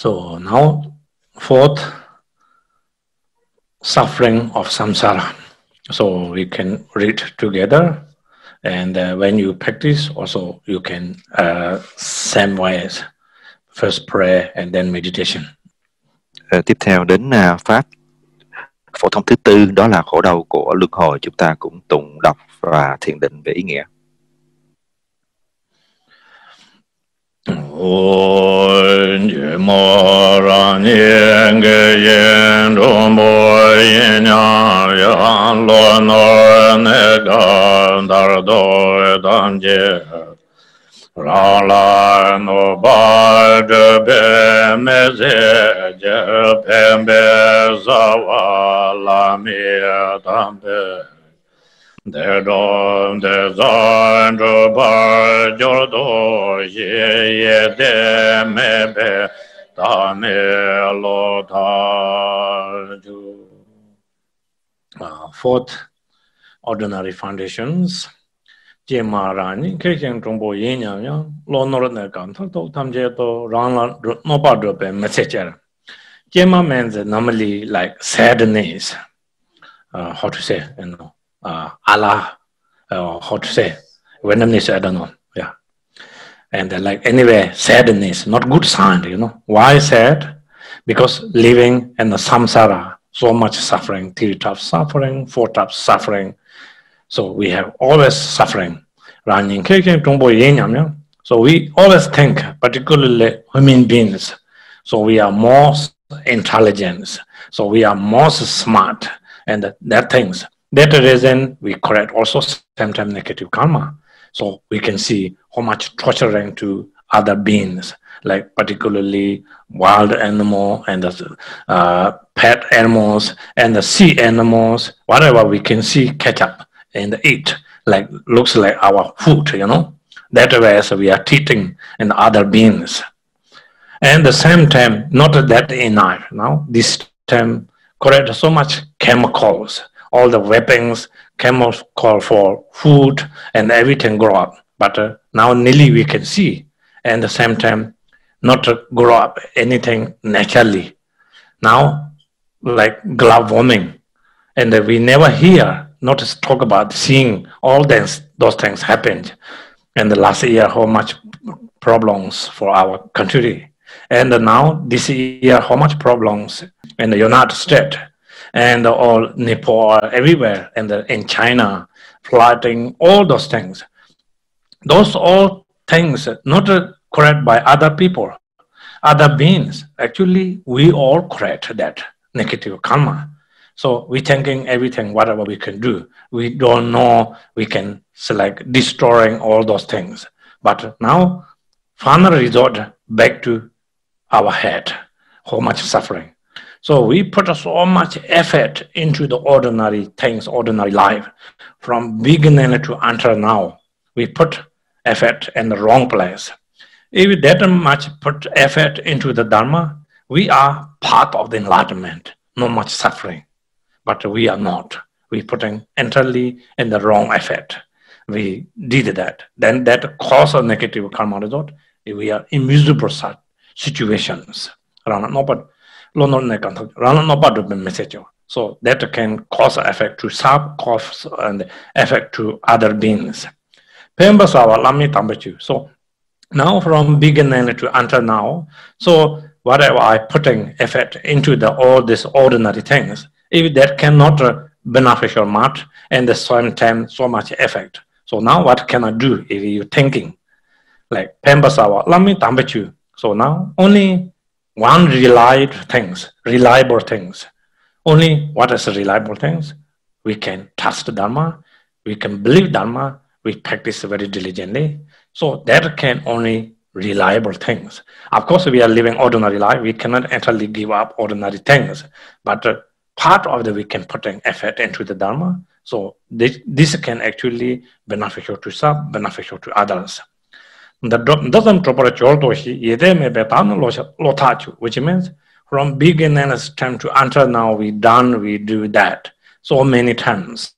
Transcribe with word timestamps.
So 0.00 0.38
now, 0.38 0.96
fourth, 1.38 1.78
suffering 3.82 4.50
of 4.54 4.66
samsara. 4.68 5.34
So 5.90 6.32
we 6.32 6.46
can 6.46 6.86
read 6.94 7.20
together, 7.36 8.00
and 8.64 8.96
uh, 8.96 9.16
when 9.16 9.38
you 9.38 9.52
practice, 9.52 10.08
also 10.16 10.62
you 10.64 10.80
can 10.80 11.16
uh, 11.36 11.80
same 11.96 12.56
ways. 12.56 13.04
First 13.68 14.06
prayer 14.06 14.50
and 14.54 14.72
then 14.72 14.90
meditation. 14.90 15.42
Uh, 16.50 16.64
tiếp 16.66 16.76
theo 16.80 17.04
đến 17.04 17.30
uh, 17.30 17.60
pháp 17.64 17.86
phổ 18.98 19.08
thông 19.08 19.24
thứ 19.26 19.36
tư 19.36 19.70
đó 19.70 19.88
là 19.88 20.02
khổ 20.02 20.20
đau 20.20 20.46
của 20.48 20.74
luân 20.74 20.90
hồi 20.92 21.18
chúng 21.22 21.34
ta 21.34 21.54
cũng 21.58 21.80
tụng 21.88 22.20
đọc 22.22 22.36
và 22.60 22.96
thiền 23.00 23.20
định 23.20 23.42
về 23.44 23.52
ý 23.52 23.62
nghĩa. 23.62 23.84
온 27.79 29.29
예마라 29.29 30.79
니게 30.79 31.67
옌도모 32.05 33.21
예냐야 33.77 35.53
로노 35.67 36.77
네가 36.83 38.07
다르도 38.07 39.21
단제 39.21 40.03
라라 41.15 42.37
노바드 42.39 44.03
베메제 44.05 45.23
제페메 46.01 47.11
자와라미 47.85 49.51
담베 50.23 51.15
Đề 52.13 52.41
đô 52.45 53.15
đề 53.21 53.49
giai 53.57 54.31
đô 54.31 54.69
bà 54.75 54.91
yo 55.59 55.85
đô 55.91 56.05
ye 56.62 57.42
ye 57.42 57.74
de 57.78 58.44
me 58.54 58.70
be 58.94 59.28
ta 59.76 60.14
ne 60.14 60.34
lo 61.02 61.42
ta 61.48 62.98
ju 63.02 63.46
fourth 65.32 65.72
ordinary 66.62 67.12
foundations 67.12 68.08
je 68.86 69.02
ma 69.02 69.32
ra 69.32 69.54
ni 69.54 69.76
ke 69.78 69.98
chen 70.00 70.20
tong 70.20 70.38
bo 70.38 70.52
yin 70.52 70.80
yang 70.80 71.04
yang 71.04 71.22
lo 71.46 71.64
no 71.64 71.78
ne 71.88 72.08
kan 72.08 72.32
tho 72.32 72.48
to 72.48 72.68
tam 72.74 72.92
je 72.92 73.08
to 73.18 73.46
ran 73.52 73.74
la 73.74 73.84
no 74.24 74.38
pa 74.38 74.54
do 74.54 74.74
pe 74.74 74.90
me 74.90 75.08
che 75.08 75.24
che 75.24 75.52
je 76.34 76.44
ma 76.44 76.62
means 76.62 76.96
normally 76.96 77.64
like 77.64 78.02
sadness 78.02 78.94
uh, 79.94 80.12
how 80.14 80.28
to 80.28 80.42
say 80.42 80.60
you 80.78 80.86
know 80.86 81.14
uh, 81.42 81.70
ala 81.92 82.38
uh, 82.90 83.18
how 83.20 83.36
to 83.36 83.48
say 83.48 83.76
when 84.22 84.42
i'm 84.42 84.50
this 84.50 84.68
i 84.68 84.78
don't 84.78 84.94
know 84.94 85.08
And 86.52 86.72
uh, 86.72 86.78
like 86.80 87.06
anyway, 87.06 87.52
sadness, 87.54 88.26
not 88.26 88.48
good 88.48 88.64
sign, 88.64 89.04
you 89.04 89.16
know. 89.16 89.42
Why 89.46 89.78
sad? 89.78 90.40
Because 90.86 91.22
living 91.34 91.94
in 91.98 92.10
the 92.10 92.16
samsara, 92.16 92.96
so 93.12 93.32
much 93.32 93.56
suffering, 93.56 94.12
three 94.14 94.34
types 94.34 94.62
suffering, 94.62 95.26
four 95.26 95.48
types 95.48 95.76
suffering. 95.76 96.34
So 97.08 97.32
we 97.32 97.50
have 97.50 97.74
always 97.80 98.14
suffering. 98.16 98.84
So 101.22 101.38
we 101.40 101.70
always 101.76 102.06
think, 102.08 102.42
particularly 102.60 103.42
human 103.52 103.84
beings, 103.84 104.36
so 104.84 105.00
we 105.00 105.20
are 105.20 105.30
more 105.30 105.74
intelligent, 106.26 107.20
so 107.50 107.66
we 107.66 107.84
are 107.84 107.94
more 107.94 108.30
smart, 108.30 109.08
and 109.46 109.72
that 109.82 110.10
things. 110.10 110.44
That 110.72 110.92
reason 110.94 111.56
we 111.60 111.74
correct 111.74 112.12
also 112.12 112.40
sometimes 112.40 113.12
negative 113.12 113.50
karma. 113.50 113.96
So 114.32 114.62
we 114.70 114.78
can 114.80 114.98
see 114.98 115.36
how 115.54 115.62
much 115.62 115.96
torturing 115.96 116.54
to 116.56 116.88
other 117.12 117.34
beings, 117.34 117.94
like 118.24 118.54
particularly 118.54 119.44
wild 119.68 120.12
animal 120.12 120.84
and 120.86 121.02
the 121.02 121.36
uh, 121.68 122.12
pet 122.34 122.64
animals 122.72 123.34
and 123.56 123.74
the 123.74 123.82
sea 123.82 124.18
animals, 124.18 124.92
whatever 125.06 125.44
we 125.44 125.58
can 125.58 125.82
see 125.82 126.12
catch 126.12 126.40
up 126.40 126.68
and 126.94 127.20
eat, 127.24 127.54
like 127.86 128.08
looks 128.26 128.56
like 128.56 128.76
our 128.80 129.12
food, 129.18 129.50
you 129.50 129.66
know. 129.66 129.94
That 130.32 130.52
way 130.60 130.80
so 130.82 130.96
we 130.96 131.10
are 131.10 131.22
treating 131.24 131.76
and 131.98 132.12
other 132.12 132.44
beings. 132.44 133.02
And 134.02 134.24
the 134.24 134.32
same 134.32 134.68
time, 134.68 135.08
not 135.10 135.32
that 135.48 135.72
enough. 135.72 136.30
Now 136.30 136.66
this 136.68 136.98
time 137.26 137.68
correct 138.00 138.34
so 138.34 138.50
much 138.50 138.82
chemicals 138.98 139.82
all 140.12 140.28
the 140.28 140.38
weapons, 140.38 141.08
camels 141.38 141.82
call 141.96 142.20
for 142.20 142.64
food, 142.72 143.20
and 143.54 143.70
everything 143.70 144.18
grow 144.18 144.34
up. 144.34 144.54
But 144.80 144.98
uh, 144.98 145.16
now 145.32 145.52
nearly 145.52 145.90
we 145.90 146.04
can 146.04 146.24
see, 146.24 146.66
and 147.04 147.22
the 147.22 147.28
same 147.28 147.54
time, 147.56 147.94
not 148.42 148.66
grow 148.94 149.14
up 149.14 149.38
anything 149.54 150.14
naturally. 150.22 150.96
Now, 151.62 152.12
like 152.62 152.96
glove 153.16 153.50
warming, 153.50 154.00
and 154.56 154.72
we 154.86 154.98
never 154.98 155.30
hear, 155.30 155.90
not 156.00 156.18
talk 156.42 156.62
about 156.62 156.92
seeing 156.92 157.46
all 157.62 157.84
this, 157.84 158.22
those 158.38 158.56
things 158.56 158.82
happened 158.82 159.34
And 159.96 160.10
the 160.10 160.18
last 160.18 160.42
year, 160.44 160.68
how 160.68 160.86
much 160.86 161.16
problems 161.80 162.48
for 162.48 162.70
our 162.70 163.08
country. 163.08 163.72
And 164.08 164.30
now 164.30 164.84
this 164.86 165.08
year, 165.10 165.60
how 165.60 165.76
much 165.76 165.98
problems 165.98 166.64
in 166.98 167.10
the 167.10 167.18
United 167.18 167.54
States 167.54 167.96
and 168.54 168.86
all 168.86 169.32
Nepal, 169.36 169.98
everywhere, 170.12 170.70
and 170.76 170.90
in 171.08 171.26
China, 171.26 171.88
flooding, 172.22 172.96
all 172.98 173.26
those 173.26 173.46
things. 173.46 173.84
Those 174.84 175.14
all 175.14 175.66
things 175.86 176.28
not 176.44 176.68
correct 177.12 177.44
by 177.44 177.58
other 177.60 177.90
people, 177.90 178.32
other 179.02 179.36
beings. 179.36 179.84
Actually, 179.98 180.62
we 180.64 180.92
all 180.92 181.22
create 181.28 181.66
that 181.74 182.02
negative 182.34 182.80
karma. 182.82 183.30
So 183.74 184.06
we 184.08 184.20
thinking 184.20 184.68
everything, 184.68 185.12
whatever 185.12 185.42
we 185.42 185.56
can 185.56 185.80
do. 185.80 186.08
We 186.30 186.54
don't 186.54 186.92
know 186.92 187.36
we 187.54 187.66
can 187.66 188.04
select 188.12 188.70
destroying 188.70 189.40
all 189.40 189.64
those 189.64 189.84
things. 189.84 190.26
But 190.62 190.96
now, 191.00 191.46
final 191.96 192.32
resort 192.32 192.78
back 193.08 193.42
to 193.42 193.70
our 194.30 194.50
head. 194.50 194.92
How 195.44 195.60
much 195.60 195.82
suffering. 195.82 196.34
So 196.82 197.04
we 197.04 197.22
put 197.24 197.54
so 197.56 197.84
much 197.84 198.18
effort 198.24 198.82
into 198.94 199.26
the 199.26 199.36
ordinary 199.36 200.06
things, 200.16 200.46
ordinary 200.48 200.90
life. 200.90 201.28
From 201.78 202.18
beginning 202.18 202.82
to 202.82 202.98
until 203.08 203.36
now, 203.36 203.80
we 204.14 204.26
put 204.26 204.60
effort 205.04 205.48
in 205.54 205.68
the 205.68 205.76
wrong 205.76 206.08
place. 206.08 206.50
If 207.12 207.28
we 207.28 207.36
that 207.40 207.68
much 207.68 208.08
put 208.20 208.46
effort 208.54 208.98
into 209.00 209.32
the 209.32 209.44
Dharma, 209.44 209.98
we 210.28 210.48
are 210.48 210.90
part 211.00 211.34
of 211.34 211.50
the 211.50 211.56
enlightenment, 211.56 212.34
no 212.56 212.68
much 212.68 212.90
suffering. 212.90 213.44
But 214.04 214.24
we 214.24 214.48
are 214.48 214.56
not. 214.56 214.96
We 215.30 215.42
putting 215.42 215.86
entirely 215.96 216.60
in 216.78 216.90
the 216.90 217.00
wrong 217.00 217.32
effort. 217.32 217.76
We 218.28 218.66
did 218.88 219.06
that. 219.16 219.42
Then 219.56 219.84
that 219.84 220.18
cause 220.18 220.54
a 220.54 220.62
negative 220.62 221.10
karma 221.12 221.40
result. 221.40 221.70
We 222.06 222.30
are 222.30 222.46
in 222.50 222.66
miserable 222.66 223.10
situations. 223.74 224.70
Rana 225.06 225.28
message 227.76 228.16
so 228.46 228.78
that 228.82 229.12
can 229.12 229.38
cause 229.52 229.76
effect 229.76 230.20
to 230.20 230.28
sub 230.28 230.76
cause 230.78 231.26
and 231.38 231.70
effect 231.94 232.34
to 232.34 232.58
other 232.64 232.92
beings 232.94 233.46
pemba 234.20 234.46
sawa 234.54 234.76
lami 234.86 235.08
tambachu 235.16 235.52
so 235.68 235.74
now 236.62 236.72
from 236.86 237.18
beginning 237.24 237.68
to 237.80 237.86
until 238.00 238.22
now 238.22 238.66
so 239.06 239.12
whatever 239.68 240.00
i 240.12 240.16
putting 240.34 240.60
effort 240.78 241.16
into 241.34 241.56
the 241.62 241.70
all 241.82 242.02
these 242.10 242.24
ordinary 242.42 242.82
things 242.92 243.28
if 243.50 243.72
that 243.78 243.98
cannot 244.02 244.40
beneficial 244.96 245.46
much 245.60 245.86
and 246.10 246.28
the 246.28 246.34
same 246.34 246.68
time 246.82 247.08
so 247.08 247.28
much 247.36 247.52
effect 247.66 248.00
so 248.24 248.40
now 248.50 248.58
what 248.68 248.86
can 248.90 249.04
i 249.10 249.12
do 249.26 249.32
if 249.48 249.62
you 249.62 249.84
thinking 249.98 250.28
like 251.10 251.28
pemba 251.46 251.70
sawa 251.78 251.98
lami 252.14 252.34
tambachu 252.44 252.82
so 253.22 253.32
now 253.44 253.52
only 253.78 254.32
one 254.74 255.06
reliable 255.06 255.82
things, 255.88 256.32
reliable 256.46 257.00
things. 257.00 257.46
Only 258.06 258.48
what 258.54 258.70
is 258.72 258.86
reliable 258.86 259.34
things? 259.34 259.74
We 260.24 260.36
can 260.36 260.70
trust 260.78 261.14
Dharma, 261.14 261.62
we 262.06 262.16
can 262.16 262.42
believe 262.42 262.72
Dharma, 262.72 263.20
we 263.44 263.56
practice 263.56 264.02
very 264.02 264.28
diligently. 264.28 265.00
So 265.32 265.62
that 265.66 265.96
can 265.96 266.22
only 266.26 266.74
reliable 266.92 267.52
things. 267.52 268.02
Of 268.32 268.46
course, 268.46 268.66
we 268.66 268.82
are 268.82 268.88
living 268.88 269.16
ordinary 269.16 269.58
life. 269.58 269.80
We 269.80 269.92
cannot 269.92 270.32
entirely 270.32 270.66
give 270.66 270.90
up 270.90 271.14
ordinary 271.18 271.58
things, 271.58 272.04
but 272.44 272.66
uh, 272.66 272.80
part 273.16 273.46
of 273.46 273.64
the 273.64 273.72
we 273.72 273.84
can 273.84 274.04
put 274.04 274.26
an 274.26 274.40
effort 274.44 274.80
into 274.80 275.04
the 275.04 275.14
Dharma. 275.14 275.62
So 275.84 276.16
this, 276.30 276.58
this 276.66 276.96
can 276.96 277.22
actually 277.22 277.84
beneficial 278.06 278.56
to 278.58 278.70
some, 278.70 279.12
beneficial 279.12 279.58
to 279.58 279.70
others 279.78 280.20
The 281.02 281.16
doesn't 281.16 281.82
proper 281.82 282.10
choltoshi 282.10 282.78
yede 282.78 283.18
me 283.18 283.28
betan 283.30 283.80
lo 283.80 284.32
tachu, 284.34 284.76
which 284.80 285.00
means 285.00 285.30
from 285.66 285.96
beginning 285.96 286.52
time 286.76 286.98
to 286.98 287.22
until 287.22 287.48
now 287.48 287.72
we 287.72 287.90
done 287.90 288.38
we 288.40 288.58
do 288.58 288.86
that 288.88 289.30
so 289.62 289.82
many 289.82 290.12
times 290.12 290.74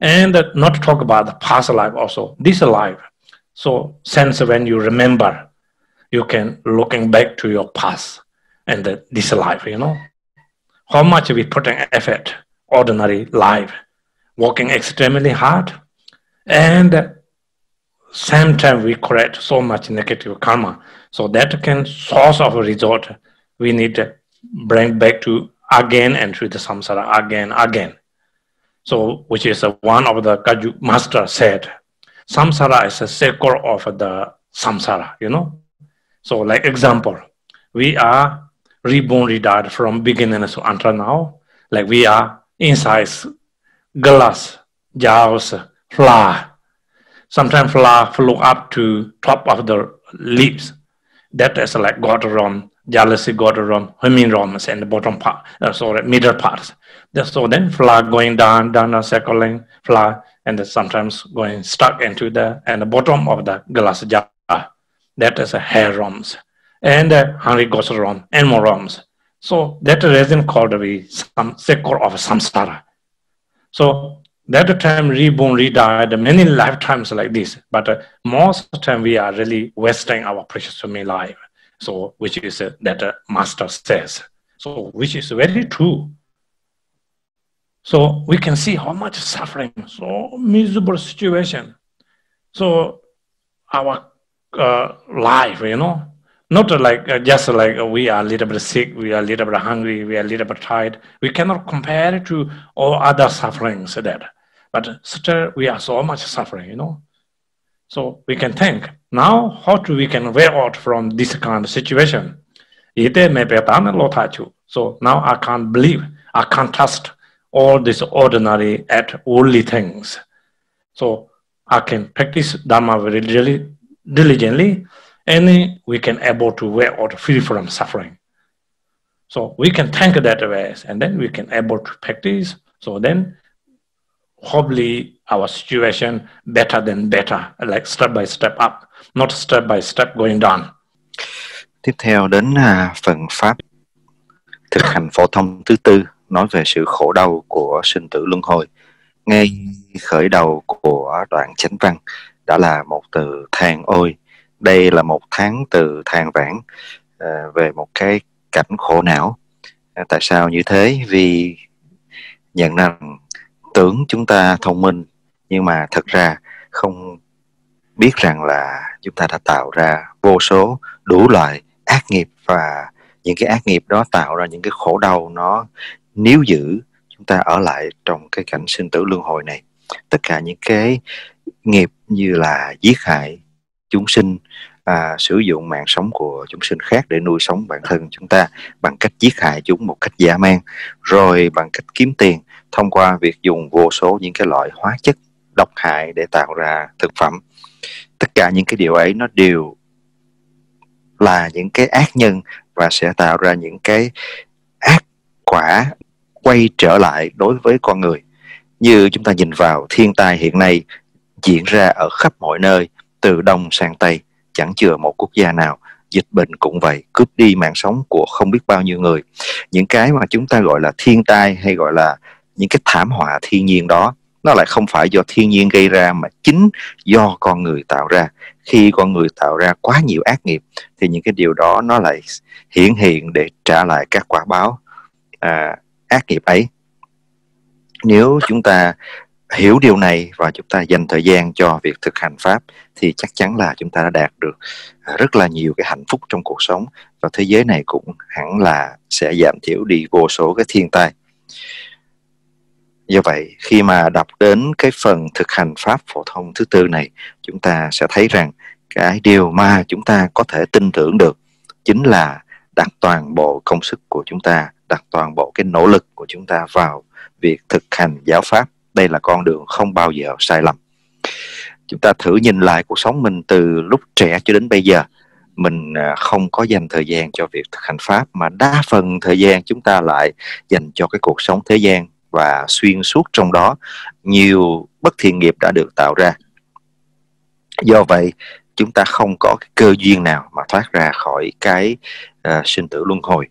and 0.00 0.36
not 0.54 0.82
talk 0.82 1.00
about 1.00 1.26
the 1.26 1.32
past 1.34 1.70
life 1.70 1.94
also 1.94 2.36
this 2.38 2.60
life 2.60 2.98
so 3.54 3.96
since 4.04 4.40
when 4.40 4.66
you 4.66 4.78
remember 4.80 5.48
you 6.10 6.24
can 6.24 6.60
looking 6.64 7.10
back 7.10 7.36
to 7.38 7.50
your 7.50 7.68
past 7.70 8.20
and 8.66 8.84
this 9.10 9.32
life, 9.32 9.66
you 9.66 9.78
know. 9.78 9.96
How 10.86 11.02
much 11.02 11.30
we 11.30 11.44
put 11.44 11.66
in 11.66 11.86
effort, 11.92 12.34
ordinary 12.68 13.24
life, 13.26 13.72
working 14.36 14.70
extremely 14.70 15.30
hard, 15.30 15.72
and 16.46 17.14
same 18.12 18.56
time 18.56 18.84
we 18.84 18.94
create 18.94 19.36
so 19.36 19.60
much 19.60 19.90
negative 19.90 20.40
karma. 20.40 20.82
So 21.10 21.28
that 21.28 21.62
can 21.62 21.84
source 21.84 22.40
of 22.40 22.54
a 22.54 22.62
result 22.62 23.08
we 23.58 23.72
need 23.72 23.94
to 23.96 24.14
bring 24.66 24.98
back 24.98 25.20
to 25.22 25.50
again 25.72 26.16
and 26.16 26.34
to 26.36 26.48
the 26.48 26.58
samsara 26.58 27.18
again, 27.18 27.52
again. 27.52 27.96
So, 28.88 29.26
which 29.28 29.44
is 29.44 29.60
one 29.82 30.06
of 30.06 30.24
the 30.24 30.38
Kagyu 30.38 30.80
master 30.80 31.26
said, 31.26 31.70
samsara 32.26 32.86
is 32.86 33.02
a 33.02 33.06
circle 33.06 33.60
of 33.62 33.84
the 33.98 34.32
samsara, 34.50 35.12
you 35.20 35.28
know. 35.28 35.60
So, 36.22 36.38
like 36.38 36.64
example, 36.64 37.20
we 37.74 37.98
are 37.98 38.48
reborn, 38.82 39.28
redied 39.30 39.70
from 39.70 40.00
beginning 40.00 40.48
to 40.48 40.62
until 40.62 40.94
now. 40.94 41.40
Like 41.70 41.86
we 41.86 42.06
are 42.06 42.42
inside 42.58 43.10
glass, 44.00 44.56
jars, 44.96 45.52
flower. 45.90 46.52
Sometimes 47.28 47.72
flower 47.72 48.10
flow 48.14 48.36
up 48.36 48.70
to 48.70 49.12
top 49.20 49.46
of 49.48 49.66
the 49.66 49.98
leaves. 50.14 50.72
That 51.38 51.56
is 51.58 51.74
like 51.76 52.00
God 52.00 52.24
realm, 52.24 52.70
jealousy 52.88 53.32
God 53.32 53.58
realm, 53.58 53.94
human 54.02 54.32
realms, 54.32 54.68
and 54.68 54.82
the 54.82 54.86
bottom 54.86 55.18
part, 55.18 55.46
uh, 55.60 55.72
sorry, 55.72 56.02
middle 56.02 56.34
parts. 56.34 56.72
So 57.24 57.46
then 57.46 57.70
flower 57.70 58.02
going 58.02 58.34
down, 58.36 58.72
down, 58.72 58.90
down, 58.90 59.02
circling 59.02 59.64
flower, 59.84 60.24
and 60.44 60.66
sometimes 60.66 61.22
going 61.22 61.62
stuck 61.62 62.02
into 62.02 62.28
the 62.28 62.60
and 62.66 62.82
the 62.82 62.86
bottom 62.86 63.28
of 63.28 63.44
the 63.44 63.62
glass 63.72 64.00
jar. 64.04 64.30
That 65.16 65.38
is 65.38 65.54
a 65.54 65.60
hair 65.60 65.96
realms 65.98 66.36
and 66.82 67.12
uh, 67.12 67.36
hungry 67.38 67.66
ghost 67.66 67.90
realm, 67.90 68.24
animal 68.32 68.60
realms. 68.60 69.04
So 69.40 69.78
that 69.82 70.02
reason 70.02 70.46
called 70.46 70.72
the 70.72 71.06
some 71.08 71.56
circle 71.58 71.98
of 72.02 72.12
samsara. 72.14 72.82
So 73.70 74.22
that 74.48 74.80
time 74.80 75.08
reborn, 75.08 75.54
redied 75.54 76.18
many 76.18 76.44
lifetimes 76.44 77.12
like 77.12 77.32
this, 77.32 77.58
but 77.70 77.88
uh, 77.88 78.00
most 78.24 78.64
of 78.64 78.70
the 78.72 78.78
time 78.78 79.02
we 79.02 79.16
are 79.18 79.32
really 79.32 79.72
wasting 79.76 80.24
our 80.24 80.44
precious 80.44 80.80
human 80.80 81.06
life. 81.06 81.36
So 81.80 82.14
which 82.18 82.38
is 82.38 82.60
uh, 82.60 82.72
that 82.80 83.02
uh, 83.02 83.12
master 83.28 83.68
says. 83.68 84.22
So 84.56 84.90
which 84.92 85.14
is 85.14 85.30
very 85.30 85.64
true. 85.66 86.10
So 87.82 88.24
we 88.26 88.38
can 88.38 88.56
see 88.56 88.74
how 88.74 88.92
much 88.92 89.16
suffering, 89.16 89.72
so 89.86 90.36
miserable 90.36 90.98
situation. 90.98 91.74
So 92.52 93.00
our 93.72 94.06
uh, 94.52 94.94
life, 95.10 95.60
you 95.60 95.76
know, 95.76 96.02
not 96.50 96.70
like 96.80 97.08
uh, 97.08 97.18
just 97.18 97.48
like 97.48 97.78
uh, 97.78 97.86
we 97.86 98.08
are 98.08 98.22
a 98.22 98.24
little 98.24 98.48
bit 98.48 98.60
sick, 98.60 98.94
we 98.96 99.12
are 99.12 99.20
a 99.20 99.26
little 99.26 99.46
bit 99.46 99.56
hungry, 99.56 100.04
we 100.04 100.16
are 100.16 100.22
a 100.22 100.24
little 100.24 100.46
bit 100.46 100.60
tired. 100.60 101.00
We 101.20 101.30
cannot 101.30 101.68
compare 101.68 102.14
it 102.14 102.26
to 102.26 102.50
all 102.74 102.94
other 102.94 103.28
sufferings 103.28 103.94
that, 103.94 104.22
but 104.72 105.00
still 105.02 105.52
we 105.56 105.68
are 105.68 105.80
so 105.80 106.02
much 106.02 106.24
suffering, 106.24 106.68
you 106.70 106.76
know. 106.76 107.02
So 107.88 108.22
we 108.26 108.36
can 108.36 108.52
think 108.52 108.90
now 109.10 109.48
how 109.48 109.82
we 109.88 110.06
can 110.06 110.32
way 110.32 110.46
out 110.46 110.76
from 110.76 111.10
this 111.10 111.34
kind 111.36 111.64
of 111.64 111.70
situation. 111.70 112.38
So 114.66 114.98
now 115.00 115.22
I 115.24 115.38
can't 115.40 115.72
believe, 115.72 116.02
I 116.34 116.44
can't 116.44 116.74
trust 116.74 117.12
all 117.50 117.80
these 117.80 118.02
ordinary 118.02 118.84
at 118.90 119.26
worldly 119.26 119.62
things. 119.62 120.18
So 120.92 121.30
I 121.66 121.80
can 121.80 122.08
practice 122.08 122.54
Dharma 122.54 122.98
very 123.00 123.20
diligently 123.20 124.84
and 125.26 125.80
we 125.86 125.98
can 125.98 126.20
able 126.22 126.52
to 126.52 126.66
wear 126.66 127.00
out 127.00 127.18
free 127.18 127.40
from 127.40 127.68
suffering. 127.68 128.18
So 129.28 129.54
we 129.58 129.70
can 129.70 129.92
thank 129.92 130.14
that 130.14 130.40
way, 130.40 130.74
and 130.86 131.00
then 131.02 131.18
we 131.18 131.28
can 131.28 131.52
able 131.52 131.78
to 131.78 131.92
practice. 132.00 132.56
So 132.80 132.98
then, 132.98 133.36
hopefully, 134.42 135.12
our 135.34 135.50
situation 135.50 136.20
better 136.44 136.86
than 136.86 137.10
better, 137.10 137.40
like 137.58 137.86
step 137.86 138.10
by 138.14 138.26
step 138.26 138.52
up, 138.64 138.72
not 139.14 139.32
step 139.32 139.62
by 139.68 139.82
step 139.82 140.16
going 140.16 140.40
down. 140.40 140.60
Tiếp 141.82 141.92
theo 141.98 142.28
đến 142.28 142.54
à, 142.54 142.94
phần 143.02 143.26
pháp 143.30 143.56
thực 144.70 144.84
hành 144.84 145.08
phổ 145.12 145.26
thông 145.26 145.62
thứ 145.64 145.76
tư 145.76 146.04
nói 146.28 146.46
về 146.50 146.62
sự 146.66 146.84
khổ 146.86 147.12
đau 147.12 147.44
của 147.48 147.80
sinh 147.84 148.08
tử 148.08 148.24
luân 148.26 148.40
hồi. 148.42 148.66
Ngay 149.26 149.50
khởi 150.02 150.28
đầu 150.28 150.62
của 150.66 151.24
đoạn 151.30 151.52
chánh 151.56 151.76
văn 151.80 151.96
đã 152.46 152.58
là 152.58 152.82
một 152.82 153.02
từ 153.12 153.46
than 153.52 153.82
ôi 153.86 154.14
đây 154.60 154.90
là 154.90 155.02
một 155.02 155.20
tháng 155.30 155.64
từ 155.70 156.02
than 156.04 156.30
vãn 156.34 156.52
à, 157.18 157.42
về 157.54 157.72
một 157.72 157.88
cái 157.94 158.20
cảnh 158.52 158.76
khổ 158.78 159.02
não 159.02 159.38
à, 159.94 160.04
tại 160.08 160.18
sao 160.22 160.48
như 160.48 160.62
thế 160.66 161.00
vì 161.08 161.56
nhận 162.54 162.76
rằng 162.76 163.18
tưởng 163.78 164.04
chúng 164.08 164.26
ta 164.26 164.56
thông 164.60 164.80
minh 164.80 165.04
nhưng 165.48 165.64
mà 165.64 165.86
thật 165.90 166.06
ra 166.06 166.36
không 166.70 167.18
biết 167.96 168.16
rằng 168.16 168.42
là 168.42 168.82
chúng 169.02 169.14
ta 169.14 169.26
đã 169.30 169.38
tạo 169.44 169.70
ra 169.70 170.04
vô 170.22 170.40
số 170.40 170.78
đủ 171.04 171.28
loại 171.28 171.62
ác 171.84 172.04
nghiệp 172.10 172.28
và 172.46 172.90
những 173.24 173.36
cái 173.38 173.48
ác 173.48 173.66
nghiệp 173.66 173.84
đó 173.88 174.04
tạo 174.10 174.34
ra 174.34 174.46
những 174.46 174.62
cái 174.62 174.70
khổ 174.74 174.98
đau 174.98 175.28
nó 175.28 175.66
níu 176.14 176.42
giữ 176.42 176.80
chúng 177.08 177.24
ta 177.24 177.38
ở 177.38 177.58
lại 177.58 177.88
trong 178.04 178.28
cái 178.32 178.44
cảnh 178.44 178.64
sinh 178.66 178.90
tử 178.90 179.04
luân 179.04 179.22
hồi 179.22 179.42
này. 179.44 179.62
Tất 180.08 180.18
cả 180.22 180.40
những 180.40 180.58
cái 180.60 181.00
nghiệp 181.64 181.90
như 182.08 182.32
là 182.32 182.74
giết 182.80 182.98
hại 183.00 183.38
chúng 183.90 184.04
sinh 184.08 184.38
à, 184.84 185.16
sử 185.18 185.38
dụng 185.38 185.68
mạng 185.68 185.84
sống 185.86 186.10
của 186.12 186.46
chúng 186.48 186.60
sinh 186.62 186.80
khác 186.80 187.06
để 187.08 187.20
nuôi 187.20 187.38
sống 187.40 187.68
bản 187.68 187.80
thân 187.84 188.08
chúng 188.10 188.28
ta 188.28 188.48
bằng 188.82 188.96
cách 189.00 189.12
giết 189.18 189.40
hại 189.40 189.60
chúng 189.60 189.86
một 189.86 189.96
cách 190.00 190.12
dã 190.18 190.38
man 190.38 190.60
rồi 191.02 191.50
bằng 191.54 191.70
cách 191.72 191.84
kiếm 191.94 192.14
tiền 192.14 192.40
thông 192.72 192.90
qua 192.90 193.18
việc 193.20 193.42
dùng 193.42 193.68
vô 193.70 193.90
số 193.90 194.18
những 194.20 194.32
cái 194.32 194.46
loại 194.46 194.70
hóa 194.74 194.96
chất 195.02 195.16
độc 195.56 195.70
hại 195.76 196.12
để 196.16 196.26
tạo 196.30 196.54
ra 196.54 196.88
thực 196.98 197.10
phẩm. 197.20 197.40
Tất 198.18 198.34
cả 198.34 198.50
những 198.50 198.64
cái 198.64 198.76
điều 198.76 198.94
ấy 198.94 199.14
nó 199.14 199.26
đều 199.34 199.76
là 201.18 201.48
những 201.52 201.70
cái 201.70 201.86
ác 201.86 202.16
nhân 202.16 202.40
và 202.74 202.88
sẽ 202.90 203.12
tạo 203.16 203.36
ra 203.36 203.54
những 203.54 203.78
cái 203.78 204.10
ác 204.78 205.04
quả 205.44 205.84
quay 206.32 206.68
trở 206.78 206.98
lại 206.98 207.30
đối 207.34 207.54
với 207.54 207.78
con 207.82 208.00
người. 208.00 208.22
Như 208.80 209.08
chúng 209.10 209.24
ta 209.24 209.32
nhìn 209.32 209.50
vào, 209.52 209.86
thiên 209.90 210.14
tai 210.14 210.36
hiện 210.36 210.58
nay 210.58 210.82
diễn 211.42 211.64
ra 211.64 211.88
ở 211.88 212.08
khắp 212.08 212.34
mọi 212.38 212.58
nơi, 212.58 212.88
từ 213.20 213.42
đông 213.42 213.68
sang 213.70 213.94
tây, 213.94 214.20
chẳng 214.52 214.74
chừa 214.74 214.96
một 214.96 215.14
quốc 215.16 215.30
gia 215.34 215.52
nào. 215.52 215.78
Dịch 216.10 216.26
bệnh 216.30 216.56
cũng 216.56 216.80
vậy, 216.80 217.04
cướp 217.12 217.28
đi 217.36 217.54
mạng 217.54 217.72
sống 217.74 218.02
của 218.08 218.26
không 218.28 218.50
biết 218.50 218.58
bao 218.66 218.82
nhiêu 218.82 219.00
người. 219.00 219.22
Những 219.70 219.86
cái 219.86 220.12
mà 220.12 220.20
chúng 220.30 220.46
ta 220.46 220.60
gọi 220.60 220.80
là 220.80 220.92
thiên 220.98 221.24
tai 221.24 221.54
hay 221.54 221.74
gọi 221.74 221.92
là 221.92 222.16
những 222.58 222.68
cái 222.68 222.80
thảm 222.84 223.10
họa 223.10 223.38
thiên 223.42 223.66
nhiên 223.66 223.86
đó 223.86 224.14
nó 224.42 224.54
lại 224.54 224.66
không 224.68 224.86
phải 224.86 225.08
do 225.10 225.22
thiên 225.28 225.50
nhiên 225.50 225.68
gây 225.68 225.88
ra 225.88 226.12
mà 226.12 226.28
chính 226.42 226.70
do 227.04 227.36
con 227.40 227.62
người 227.62 227.82
tạo 227.88 228.06
ra. 228.06 228.28
Khi 228.64 228.90
con 228.90 229.12
người 229.12 229.28
tạo 229.40 229.56
ra 229.56 229.72
quá 229.80 230.00
nhiều 230.04 230.22
ác 230.24 230.46
nghiệp 230.46 230.62
thì 231.00 231.08
những 231.08 231.22
cái 231.22 231.32
điều 231.32 231.54
đó 231.54 231.80
nó 231.80 231.98
lại 232.00 232.20
hiển 232.70 232.94
hiện 232.94 233.32
để 233.32 233.48
trả 233.64 233.84
lại 233.84 234.06
các 234.10 234.28
quả 234.28 234.44
báo 234.48 234.78
à, 235.40 235.76
ác 236.08 236.24
nghiệp 236.28 236.42
ấy. 236.44 236.68
Nếu 238.04 238.38
chúng 238.48 238.62
ta 238.62 238.94
hiểu 239.54 239.78
điều 239.78 239.96
này 239.96 240.30
và 240.36 240.50
chúng 240.50 240.66
ta 240.68 240.82
dành 240.82 241.08
thời 241.08 241.22
gian 241.22 241.52
cho 241.52 241.80
việc 241.82 241.94
thực 242.02 242.18
hành 242.18 242.36
pháp 242.40 242.62
thì 242.96 243.14
chắc 243.16 243.30
chắn 243.34 243.56
là 243.56 243.74
chúng 243.76 243.90
ta 243.90 244.02
đã 244.02 244.10
đạt 244.10 244.32
được 244.38 244.58
à, 245.02 245.14
rất 245.18 245.36
là 245.36 245.46
nhiều 245.46 245.74
cái 245.76 245.84
hạnh 245.88 246.04
phúc 246.10 246.20
trong 246.28 246.44
cuộc 246.44 246.62
sống 246.62 246.86
và 247.20 247.28
thế 247.32 247.44
giới 247.44 247.64
này 247.64 247.82
cũng 247.86 248.04
hẳn 248.28 248.58
là 248.58 248.96
sẽ 249.10 249.34
giảm 249.34 249.58
thiểu 249.62 249.84
đi 249.84 250.04
vô 250.10 250.28
số 250.28 250.54
cái 250.54 250.64
thiên 250.68 250.90
tai 250.90 251.12
do 253.08 253.20
vậy, 253.24 253.56
khi 253.58 253.82
mà 253.82 254.08
đọc 254.08 254.26
đến 254.40 254.72
cái 254.78 254.90
phần 255.02 255.26
thực 255.34 255.52
hành 255.52 255.74
pháp 255.78 256.00
phổ 256.12 256.22
thông 256.26 256.52
thứ 256.54 256.64
tư 256.64 256.88
này, 256.88 257.10
chúng 257.42 257.58
ta 257.58 257.88
sẽ 257.92 258.06
thấy 258.10 258.28
rằng 258.28 258.50
cái 258.94 259.20
điều 259.24 259.50
mà 259.50 259.82
chúng 259.88 260.02
ta 260.02 260.28
có 260.34 260.44
thể 260.48 260.64
tin 260.72 260.92
tưởng 260.92 261.18
được 261.18 261.38
chính 261.84 262.02
là 262.02 262.42
đặt 262.76 262.88
toàn 263.00 263.34
bộ 263.34 263.62
công 263.64 263.82
sức 263.82 264.00
của 264.08 264.22
chúng 264.26 264.40
ta, 264.40 264.70
đặt 264.88 265.04
toàn 265.10 265.34
bộ 265.34 265.52
cái 265.54 265.64
nỗ 265.64 265.86
lực 265.86 266.06
của 266.14 266.26
chúng 266.28 266.46
ta 266.46 266.66
vào 266.72 267.02
việc 267.40 267.60
thực 267.68 267.84
hành 267.90 268.18
giáo 268.24 268.40
pháp. 268.44 268.68
Đây 268.94 269.08
là 269.08 269.18
con 269.22 269.44
đường 269.44 269.64
không 269.66 269.94
bao 269.94 270.10
giờ 270.10 270.34
sai 270.38 270.62
lầm. 270.62 270.76
Chúng 271.86 272.00
ta 272.00 272.12
thử 272.18 272.36
nhìn 272.36 272.60
lại 272.60 272.82
cuộc 272.82 272.98
sống 272.98 273.22
mình 273.22 273.42
từ 273.42 273.80
lúc 273.80 274.00
trẻ 274.16 274.38
cho 274.44 274.54
đến 274.54 274.68
bây 274.68 274.82
giờ. 274.82 275.02
Mình 275.56 275.94
à, 275.94 276.14
không 276.18 276.50
có 276.50 276.62
dành 276.62 276.88
thời 276.88 277.04
gian 277.04 277.30
cho 277.32 277.46
việc 277.52 277.62
thực 277.72 277.80
hành 277.82 277.96
pháp, 278.00 278.28
mà 278.32 278.48
đa 278.48 278.82
phần 278.88 279.20
thời 279.20 279.38
gian 279.38 279.62
chúng 279.62 279.80
ta 279.80 280.00
lại 280.00 280.32
dành 280.68 280.90
cho 280.94 281.06
cái 281.06 281.18
cuộc 281.22 281.42
sống 281.42 281.60
thế 281.66 281.76
gian 281.76 282.06
và 282.30 282.64
xuyên 282.68 283.02
suốt 283.02 283.22
trong 283.32 283.52
đó 283.52 283.76
nhiều 284.22 284.88
bất 285.00 285.14
thiện 285.18 285.38
nghiệp 285.38 285.54
đã 285.60 285.72
được 285.74 285.94
tạo 285.96 286.14
ra. 286.14 286.32
Do 287.82 288.04
vậy 288.04 288.32
chúng 288.76 288.92
ta 288.92 289.04
không 289.04 289.36
có 289.40 289.56
cái 289.60 289.68
cơ 289.74 289.94
duyên 289.98 290.24
nào 290.24 290.50
mà 290.52 290.62
thoát 290.68 290.92
ra 290.92 291.10
khỏi 291.14 291.52
cái 291.60 291.96
uh, 292.48 292.52
sinh 292.64 292.88
tử 292.88 293.04
luân 293.06 293.20
hồi. 293.22 293.46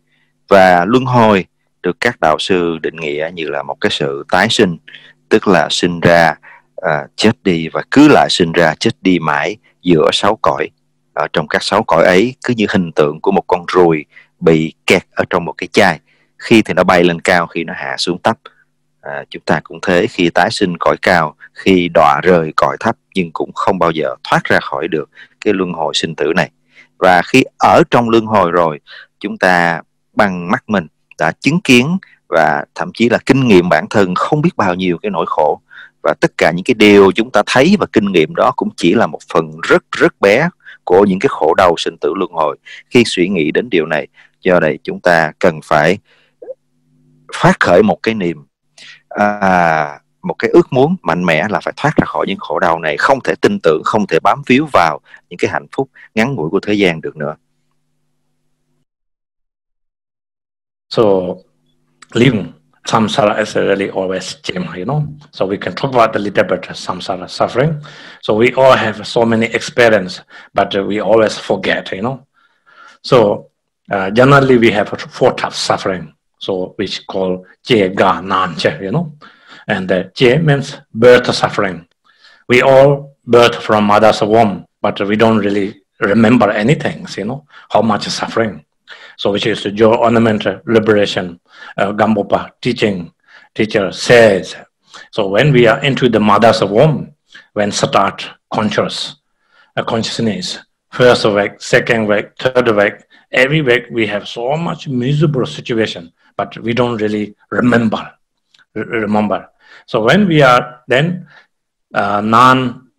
Và 0.48 0.86
luân 0.86 1.06
hồi 1.06 1.46
được 1.84 1.98
các 2.00 2.20
đạo 2.20 2.36
sư 2.40 2.78
định 2.82 2.96
nghĩa 2.96 3.30
như 3.34 3.48
là 3.48 3.64
một 3.64 3.76
cái 3.82 3.90
sự 3.92 4.26
tái 4.32 4.48
sinh 4.50 4.78
tức 5.30 5.48
là 5.48 5.68
sinh 5.72 6.00
ra 6.00 6.36
uh, 6.76 7.12
chết 7.16 7.32
đi 7.44 7.68
và 7.68 7.84
cứ 7.92 8.08
lại 8.08 8.28
sinh 8.30 8.52
ra 8.52 8.76
chết 8.80 8.92
đi 9.02 9.20
mãi 9.20 9.58
giữa 9.82 10.10
sáu 10.14 10.36
cõi. 10.42 10.70
Ở 11.14 11.28
trong 11.34 11.48
các 11.48 11.64
sáu 11.64 11.84
cõi 11.84 12.06
ấy 12.06 12.36
cứ 12.44 12.54
như 12.58 12.66
hình 12.70 12.92
tượng 12.92 13.22
của 13.22 13.32
một 13.32 13.44
con 13.48 13.66
ruồi 13.74 14.06
bị 14.40 14.74
kẹt 14.86 15.04
ở 15.12 15.24
trong 15.30 15.46
một 15.46 15.54
cái 15.58 15.68
chai. 15.68 16.00
Khi 16.38 16.62
thì 16.62 16.74
nó 16.74 16.84
bay 16.84 17.04
lên 17.04 17.22
cao 17.22 17.48
khi 17.48 17.64
nó 17.64 17.74
hạ 17.76 17.96
xuống 17.98 18.22
thấp 18.24 18.38
à, 19.08 19.26
chúng 19.30 19.44
ta 19.46 19.60
cũng 19.64 19.80
thế 19.82 20.08
khi 20.08 20.30
tái 20.30 20.52
sinh 20.52 20.78
cõi 20.80 20.96
cao 21.02 21.36
khi 21.54 21.90
đọa 21.94 22.22
rời 22.24 22.54
cõi 22.56 22.78
thấp 22.80 22.96
nhưng 23.16 23.32
cũng 23.34 23.52
không 23.54 23.80
bao 23.80 23.92
giờ 23.92 24.16
thoát 24.24 24.44
ra 24.44 24.60
khỏi 24.62 24.88
được 24.88 25.10
cái 25.42 25.54
luân 25.54 25.74
hồi 25.74 25.94
sinh 25.96 26.16
tử 26.16 26.34
này. 26.36 26.52
Và 26.98 27.22
khi 27.22 27.44
ở 27.58 27.84
trong 27.92 28.10
luân 28.10 28.26
hồi 28.26 28.52
rồi 28.52 28.80
chúng 29.20 29.38
ta 29.38 29.82
bằng 30.14 30.52
mắt 30.52 30.64
mình 30.68 30.88
đã 31.20 31.32
chứng 31.40 31.62
kiến 31.64 31.98
và 32.30 32.66
thậm 32.76 32.92
chí 32.94 33.10
là 33.10 33.18
kinh 33.26 33.48
nghiệm 33.48 33.70
bản 33.70 33.86
thân 33.90 34.16
không 34.16 34.42
biết 34.42 34.56
bao 34.58 34.76
nhiêu 34.76 34.98
cái 34.98 35.10
nỗi 35.10 35.26
khổ. 35.28 35.62
Và 36.04 36.14
tất 36.22 36.32
cả 36.38 36.52
những 36.56 36.64
cái 36.64 36.74
điều 36.74 37.12
chúng 37.12 37.32
ta 37.32 37.42
thấy 37.46 37.76
và 37.80 37.86
kinh 37.94 38.12
nghiệm 38.12 38.36
đó 38.36 38.52
cũng 38.56 38.70
chỉ 38.78 38.94
là 38.94 39.08
một 39.08 39.20
phần 39.34 39.52
rất 39.64 39.84
rất 39.92 40.22
bé 40.22 40.50
của 40.84 41.06
những 41.06 41.20
cái 41.20 41.30
khổ 41.30 41.54
đau 41.54 41.76
sinh 41.78 41.96
tử 42.02 42.14
luân 42.16 42.32
hồi. 42.32 42.58
Khi 42.90 43.04
suy 43.06 43.28
nghĩ 43.28 43.52
đến 43.52 43.70
điều 43.70 43.86
này 43.86 44.08
do 44.42 44.60
đây 44.60 44.80
chúng 44.84 45.00
ta 45.00 45.32
cần 45.40 45.60
phải 45.64 45.98
phát 47.34 47.60
khởi 47.60 47.84
một 47.84 48.00
cái 48.04 48.16
niềm 48.16 48.47
à, 49.10 50.00
một 50.22 50.34
cái 50.34 50.50
ước 50.54 50.74
muốn 50.74 50.96
mạnh 51.02 51.26
mẽ 51.26 51.48
là 51.50 51.60
phải 51.60 51.74
thoát 51.78 51.96
ra 51.96 52.06
khỏi 52.06 52.26
những 52.28 52.40
khổ 52.40 52.60
đau 52.60 52.80
này 52.80 52.98
không 52.98 53.20
thể 53.24 53.34
tin 53.42 53.60
tưởng 53.64 53.82
không 53.86 54.08
thể 54.08 54.20
bám 54.24 54.42
víu 54.48 54.68
vào 54.74 55.00
những 55.30 55.38
cái 55.38 55.52
hạnh 55.52 55.66
phúc 55.72 55.90
ngắn 56.16 56.36
ngủi 56.36 56.50
của 56.50 56.60
thế 56.60 56.74
gian 56.74 57.02
được 57.02 57.16
nữa 57.16 57.36
so 60.90 61.04
living 62.14 62.52
samsara 62.88 63.38
is 63.40 63.54
really 63.54 63.90
always 63.90 64.36
gem, 64.44 64.64
you 64.74 64.86
know. 64.86 65.04
So 65.32 65.46
we 65.46 65.58
can 65.58 65.76
talk 65.76 65.92
about 65.92 66.16
a 66.16 66.20
little 66.20 66.44
bit 66.46 66.62
samsara 66.62 67.30
suffering. 67.30 67.82
So 68.22 68.34
we 68.34 68.54
all 68.54 68.76
have 68.76 69.06
so 69.06 69.26
many 69.26 69.48
experience, 69.48 70.22
but 70.54 70.74
we 70.88 71.00
always 71.00 71.38
forget, 71.38 71.92
you 71.92 72.02
know. 72.02 72.26
So 73.04 73.50
uh, 73.92 74.10
generally 74.12 74.58
we 74.58 74.72
have 74.72 74.90
four 74.90 75.34
types 75.34 75.56
of 75.56 75.56
suffering, 75.56 76.14
so 76.38 76.74
which 76.78 77.06
call 77.08 77.46
je 77.64 77.90
ga 77.90 78.22
nan 78.22 78.56
che, 78.56 78.78
you 78.82 78.92
know. 78.92 79.14
And 79.68 79.92
uh, 79.92 80.04
means 80.20 80.78
birth 80.94 81.34
suffering. 81.36 81.88
We 82.48 82.62
all 82.62 83.18
birth 83.26 83.62
from 83.62 83.86
mother's 83.86 84.22
womb, 84.22 84.66
but 84.82 85.00
we 85.06 85.18
don't 85.18 85.40
really 85.40 85.82
remember 86.00 86.50
anything, 86.50 87.06
you 87.18 87.26
know, 87.26 87.46
how 87.70 87.82
much 87.82 88.08
suffering. 88.08 88.66
So 89.18 89.32
which 89.32 89.46
is 89.48 89.64
the 89.64 89.72
jewel 89.72 89.96
ornament 89.96 90.46
liberation, 90.66 91.40
uh, 91.78 91.92
Gampopa 91.92 92.52
teaching, 92.62 93.12
teacher 93.54 93.92
says. 93.92 94.56
So 95.12 95.28
when 95.28 95.52
we 95.52 95.68
are 95.68 95.80
into 95.84 96.08
the 96.08 96.20
mother's 96.20 96.64
womb, 96.64 97.14
when 97.54 97.72
start 97.72 98.30
conscious, 98.54 99.16
uh, 99.76 99.84
consciousness, 99.84 100.60
first 100.92 101.26
week, 101.26 101.60
second 101.62 102.08
week, 102.08 102.28
third 102.40 102.70
week, 102.76 102.94
every 103.32 103.62
week 103.62 103.88
we 103.92 104.06
have 104.08 104.28
so 104.28 104.56
much 104.56 104.88
miserable 104.88 105.46
situation, 105.46 106.14
but 106.38 106.58
we 106.60 106.74
don't 106.74 107.02
really 107.02 107.36
remember, 107.50 108.14
remember. 108.74 109.50
So 109.86 110.02
when 110.02 110.28
we 110.28 110.42
are 110.42 110.84
then 110.88 111.28
uh, 111.94 112.22
non 112.22 112.92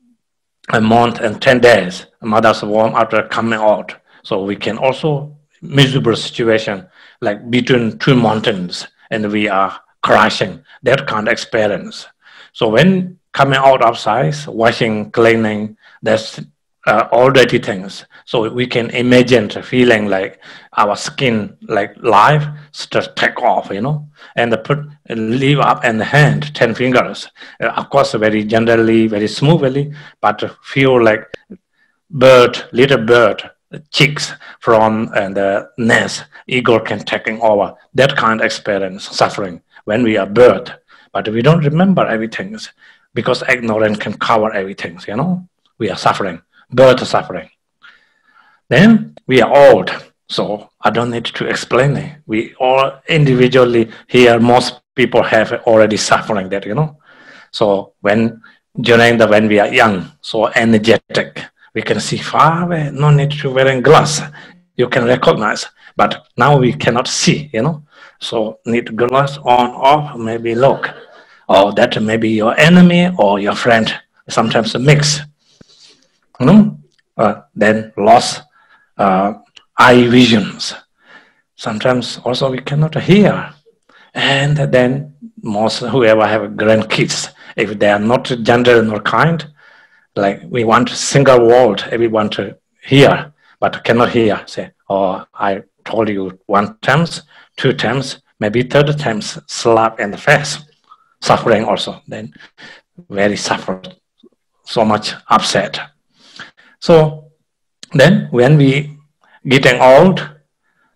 a 0.70 0.80
month 0.80 1.20
and 1.20 1.40
10 1.40 1.60
days, 1.60 2.06
mother's 2.20 2.62
womb 2.62 2.94
after 2.94 3.22
coming 3.28 3.58
out, 3.58 3.94
so 4.22 4.42
we 4.42 4.56
can 4.56 4.76
also 4.76 5.34
miserable 5.62 6.14
situation 6.14 6.86
like 7.20 7.50
between 7.50 7.98
two 7.98 8.14
mountains 8.14 8.86
and 9.10 9.30
we 9.32 9.48
are 9.48 9.80
crashing. 10.02 10.62
That 10.82 11.06
kind 11.06 11.26
of 11.28 11.32
experience. 11.32 12.06
So 12.52 12.68
when 12.68 13.18
coming 13.32 13.58
out 13.58 13.82
of 13.82 13.98
size 13.98 14.46
washing 14.46 15.10
cleaning 15.10 15.76
that's 16.02 16.40
uh, 16.88 17.08
all 17.12 17.30
dirty 17.30 17.58
things 17.58 18.04
so 18.24 18.36
we 18.60 18.66
can 18.66 18.90
imagine 18.90 19.48
feeling 19.62 20.06
like 20.06 20.40
our 20.76 20.96
skin 20.96 21.36
like 21.62 21.92
life 22.02 22.44
just 22.90 23.14
take 23.16 23.40
off 23.42 23.70
you 23.70 23.80
know 23.80 23.96
and 24.36 24.56
put 24.64 24.78
leave 25.10 25.60
up 25.60 25.80
and 25.84 26.02
hand 26.02 26.54
10 26.54 26.74
fingers 26.74 27.28
uh, 27.62 27.68
of 27.80 27.90
course 27.90 28.12
very 28.14 28.42
generally 28.44 29.06
very 29.06 29.28
smoothly 29.28 29.92
but 30.20 30.38
feel 30.62 31.02
like 31.02 31.24
bird 32.10 32.64
little 32.72 33.04
bird 33.04 33.50
chicks 33.90 34.32
from 34.60 35.10
and 35.14 35.36
the 35.36 35.70
nest, 35.78 36.24
eagle 36.46 36.80
can 36.80 37.00
taking 37.00 37.40
over. 37.40 37.74
That 37.94 38.16
kind 38.16 38.40
of 38.40 38.46
experience, 38.46 39.08
suffering 39.08 39.62
when 39.84 40.02
we 40.02 40.16
are 40.16 40.26
birth, 40.26 40.70
but 41.12 41.28
we 41.28 41.42
don't 41.42 41.64
remember 41.64 42.06
everything 42.06 42.56
because 43.14 43.42
ignorance 43.48 43.98
can 43.98 44.14
cover 44.14 44.52
everything. 44.52 44.98
You 45.06 45.16
know, 45.16 45.48
we 45.78 45.90
are 45.90 45.96
suffering, 45.96 46.40
birth 46.70 47.06
suffering. 47.06 47.50
Then 48.68 49.16
we 49.26 49.40
are 49.40 49.72
old, 49.72 49.90
so 50.28 50.70
I 50.80 50.90
don't 50.90 51.10
need 51.10 51.24
to 51.26 51.46
explain 51.46 51.96
it. 51.96 52.20
We 52.26 52.54
all 52.60 53.00
individually 53.08 53.90
here, 54.06 54.38
most 54.38 54.80
people 54.94 55.22
have 55.22 55.52
already 55.66 55.96
suffering 55.96 56.48
that. 56.50 56.66
You 56.66 56.74
know, 56.74 56.98
so 57.50 57.94
when 58.00 58.42
during 58.80 59.18
the 59.18 59.26
when 59.26 59.48
we 59.48 59.58
are 59.58 59.72
young, 59.72 60.12
so 60.20 60.46
energetic 60.48 61.42
we 61.74 61.82
can 61.82 62.00
see 62.00 62.16
far 62.16 62.64
away, 62.64 62.90
no 62.92 63.10
need 63.10 63.30
to 63.30 63.50
wearing 63.50 63.82
glass. 63.82 64.20
You 64.76 64.88
can 64.88 65.04
recognize, 65.04 65.66
but 65.96 66.26
now 66.36 66.58
we 66.58 66.72
cannot 66.72 67.06
see, 67.06 67.50
you 67.52 67.62
know. 67.62 67.84
So 68.20 68.58
need 68.66 68.96
glass 68.96 69.38
on, 69.38 69.70
off, 69.70 70.16
maybe 70.18 70.54
look. 70.54 70.90
Or 71.48 71.72
that 71.74 72.00
may 72.02 72.16
be 72.16 72.30
your 72.30 72.58
enemy 72.58 73.10
or 73.16 73.38
your 73.38 73.54
friend, 73.54 73.94
sometimes 74.28 74.74
a 74.74 74.78
mix. 74.78 75.20
Know? 76.40 76.78
Uh, 77.16 77.42
then 77.54 77.92
lost 77.96 78.42
uh, 78.96 79.34
eye 79.76 80.06
visions. 80.06 80.74
Sometimes 81.56 82.18
also 82.24 82.50
we 82.50 82.60
cannot 82.60 83.00
hear. 83.00 83.52
And 84.14 84.56
then 84.56 85.14
most 85.42 85.80
whoever 85.80 86.26
have 86.26 86.52
grandkids, 86.52 87.30
if 87.56 87.78
they 87.78 87.90
are 87.90 87.98
not 87.98 88.24
gentle 88.42 88.82
nor 88.82 89.00
kind, 89.00 89.44
like 90.18 90.42
we 90.48 90.64
want 90.64 90.88
single 90.90 91.46
word 91.46 91.82
everyone 91.90 92.28
to 92.28 92.56
hear 92.82 93.32
but 93.60 93.84
cannot 93.84 94.10
hear 94.10 94.42
say 94.46 94.70
oh 94.88 95.24
i 95.34 95.62
told 95.84 96.08
you 96.08 96.38
one 96.46 96.76
times 96.80 97.22
two 97.56 97.72
times 97.72 98.20
maybe 98.40 98.62
third 98.62 98.98
times 98.98 99.38
slap 99.46 100.00
in 100.00 100.10
the 100.10 100.18
face 100.18 100.58
suffering 101.20 101.64
also 101.64 102.02
then 102.08 102.32
very 103.08 103.36
suffered 103.36 103.94
so 104.64 104.84
much 104.84 105.14
upset 105.30 105.80
so 106.80 107.30
then 107.92 108.28
when 108.30 108.56
we 108.56 108.98
getting 109.46 109.80
old 109.80 110.28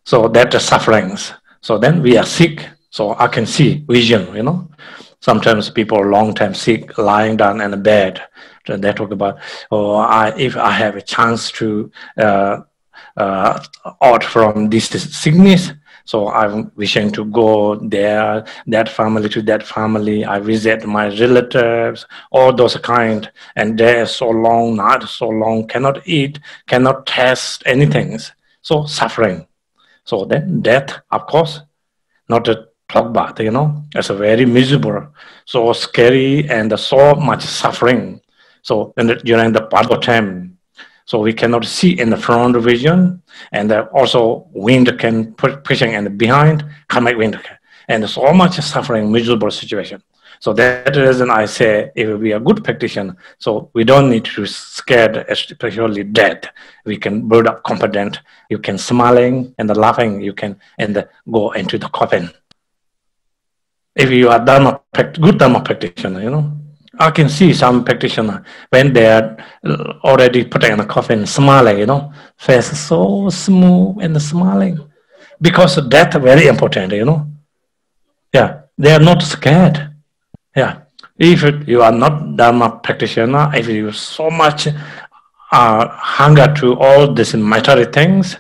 so 0.05 0.29
that 0.29 0.51
the 0.51 0.61
sufferings. 0.61 1.33
So 1.61 1.79
then 1.79 2.03
we 2.03 2.17
are 2.17 2.27
sick. 2.27 2.69
So 2.91 3.15
i 3.19 3.27
can 3.27 3.47
see 3.47 3.85
vision 3.89 4.35
you 4.35 4.43
know. 4.43 4.69
Sometimes 5.21 5.71
people 5.71 6.05
long 6.05 6.35
time 6.35 6.55
sick 6.55 6.99
lying 6.99 7.37
down 7.37 7.61
in 7.61 7.83
bed. 7.83 8.21
They 8.67 8.93
talk 8.93 9.11
about, 9.11 9.39
oh, 9.71 9.97
I, 9.97 10.37
if 10.37 10.57
I 10.57 10.71
have 10.71 10.97
a 10.97 11.03
chance 11.03 11.51
to 11.53 11.91
uh, 12.17 12.61
uh, 13.17 13.63
out 14.03 14.25
from 14.25 14.69
this 14.69 14.89
sickness, 14.89 15.73
so 16.05 16.29
I'm 16.29 16.73
wishing 16.77 17.11
to 17.13 17.25
go 17.25 17.77
there, 17.77 18.45
that 18.67 18.89
family 18.89 19.29
to 19.31 19.43
that 19.43 19.63
family. 19.67 20.25
I 20.25 20.39
visit 20.41 20.87
my 20.87 21.09
relatives, 21.09 22.07
all 22.31 22.53
those 22.53 22.77
kind, 22.77 23.31
and 23.57 23.79
they're 23.79 24.07
so 24.07 24.29
long, 24.31 24.77
not 24.77 25.09
so 25.09 25.29
long, 25.29 25.67
cannot 25.69 26.07
eat, 26.07 26.41
cannot 26.67 27.07
taste 27.07 27.63
anything. 27.67 28.19
So 28.63 28.87
suffering. 28.87 29.47
So 30.05 30.25
then 30.25 30.63
death, 30.63 31.01
of 31.11 31.27
course, 31.27 31.61
not 32.29 32.49
a 32.49 32.69
talk 32.89 33.07
about, 33.07 33.39
you 33.41 33.51
know, 33.51 33.83
it's 33.95 34.11
a 34.11 34.15
very 34.15 34.45
miserable, 34.45 35.09
so 35.45 35.73
scary 35.73 36.49
and 36.51 36.79
so 36.79 37.15
much 37.15 37.43
suffering. 37.43 38.21
So 38.63 38.93
the, 38.97 39.17
during 39.17 39.53
the 39.53 39.63
part 39.63 39.91
of 39.91 40.03
time, 40.03 40.52
so 41.13 41.19
we 41.19 41.35
cannot 41.35 41.63
see 41.67 42.01
in 42.01 42.09
the 42.09 42.17
front 42.17 42.57
vision, 42.57 43.23
and 43.53 43.71
also 43.71 44.49
wind 44.55 44.99
can 44.99 45.35
put 45.35 45.63
pushing 45.63 45.95
and 45.95 46.17
behind, 46.17 46.65
karmic 46.89 47.19
wind, 47.19 47.39
and 47.89 48.09
so 48.09 48.33
much 48.33 48.55
suffering, 48.61 49.13
miserable 49.13 49.51
situation. 49.51 50.03
So 50.41 50.55
that 50.55 50.97
reason 50.97 51.29
I 51.31 51.45
say 51.45 51.91
if 51.95 52.19
we 52.19 52.33
are 52.33 52.41
good 52.41 52.65
practitioner, 52.65 53.15
so 53.39 53.69
we 53.75 53.85
don't 53.85 54.09
need 54.09 54.25
to 54.25 54.47
scared, 54.47 55.19
especially 55.29 56.03
dead. 56.03 56.49
We 56.87 56.97
can 56.97 57.29
build 57.29 57.47
up 57.47 57.63
confident. 57.63 58.21
You 58.49 58.59
can 58.59 58.79
smiling 58.79 59.55
and 59.59 59.69
laughing. 59.77 60.23
You 60.23 60.33
can 60.33 60.59
and 60.79 61.07
go 61.31 61.51
into 61.51 61.77
the 61.77 61.91
coffin. 61.91 62.31
If 63.95 64.11
you 64.11 64.31
are 64.31 64.43
dharma, 64.43 64.81
good 65.21 65.37
dharma 65.37 65.61
practitioner, 65.61 66.23
you 66.23 66.31
know, 66.31 66.62
I 66.99 67.11
can 67.11 67.29
see 67.29 67.55
some 67.55 67.85
practitioner 67.85 68.45
when 68.69 68.93
they 68.93 69.07
are 69.07 69.37
already 70.05 70.45
putting 70.45 70.73
in 70.73 70.79
the 70.79 70.85
coffin, 70.85 71.27
smiling, 71.27 71.79
you 71.79 71.87
know, 71.87 72.13
face 72.37 72.79
so 72.79 73.31
smooth 73.31 74.03
and 74.03 74.21
smiling, 74.21 74.79
because 75.41 75.77
that's 75.89 76.17
very 76.17 76.47
important, 76.47 76.93
you 76.93 77.05
know. 77.05 77.27
Yeah, 78.33 78.63
they 78.77 78.93
are 78.93 79.01
not 79.01 79.23
scared. 79.23 79.91
Yeah, 80.55 80.83
if 81.19 81.43
you 81.67 81.83
are 81.83 81.93
not 81.93 82.37
Dharma 82.37 82.81
practitioner, 82.83 83.51
if 83.55 83.69
you 83.69 83.91
so 83.93 84.29
much 84.29 84.69
uh, 85.51 85.89
hunger 85.89 86.53
to 86.59 86.79
all 86.79 87.13
these 87.13 87.35
material 87.35 87.91
things, 87.91 88.37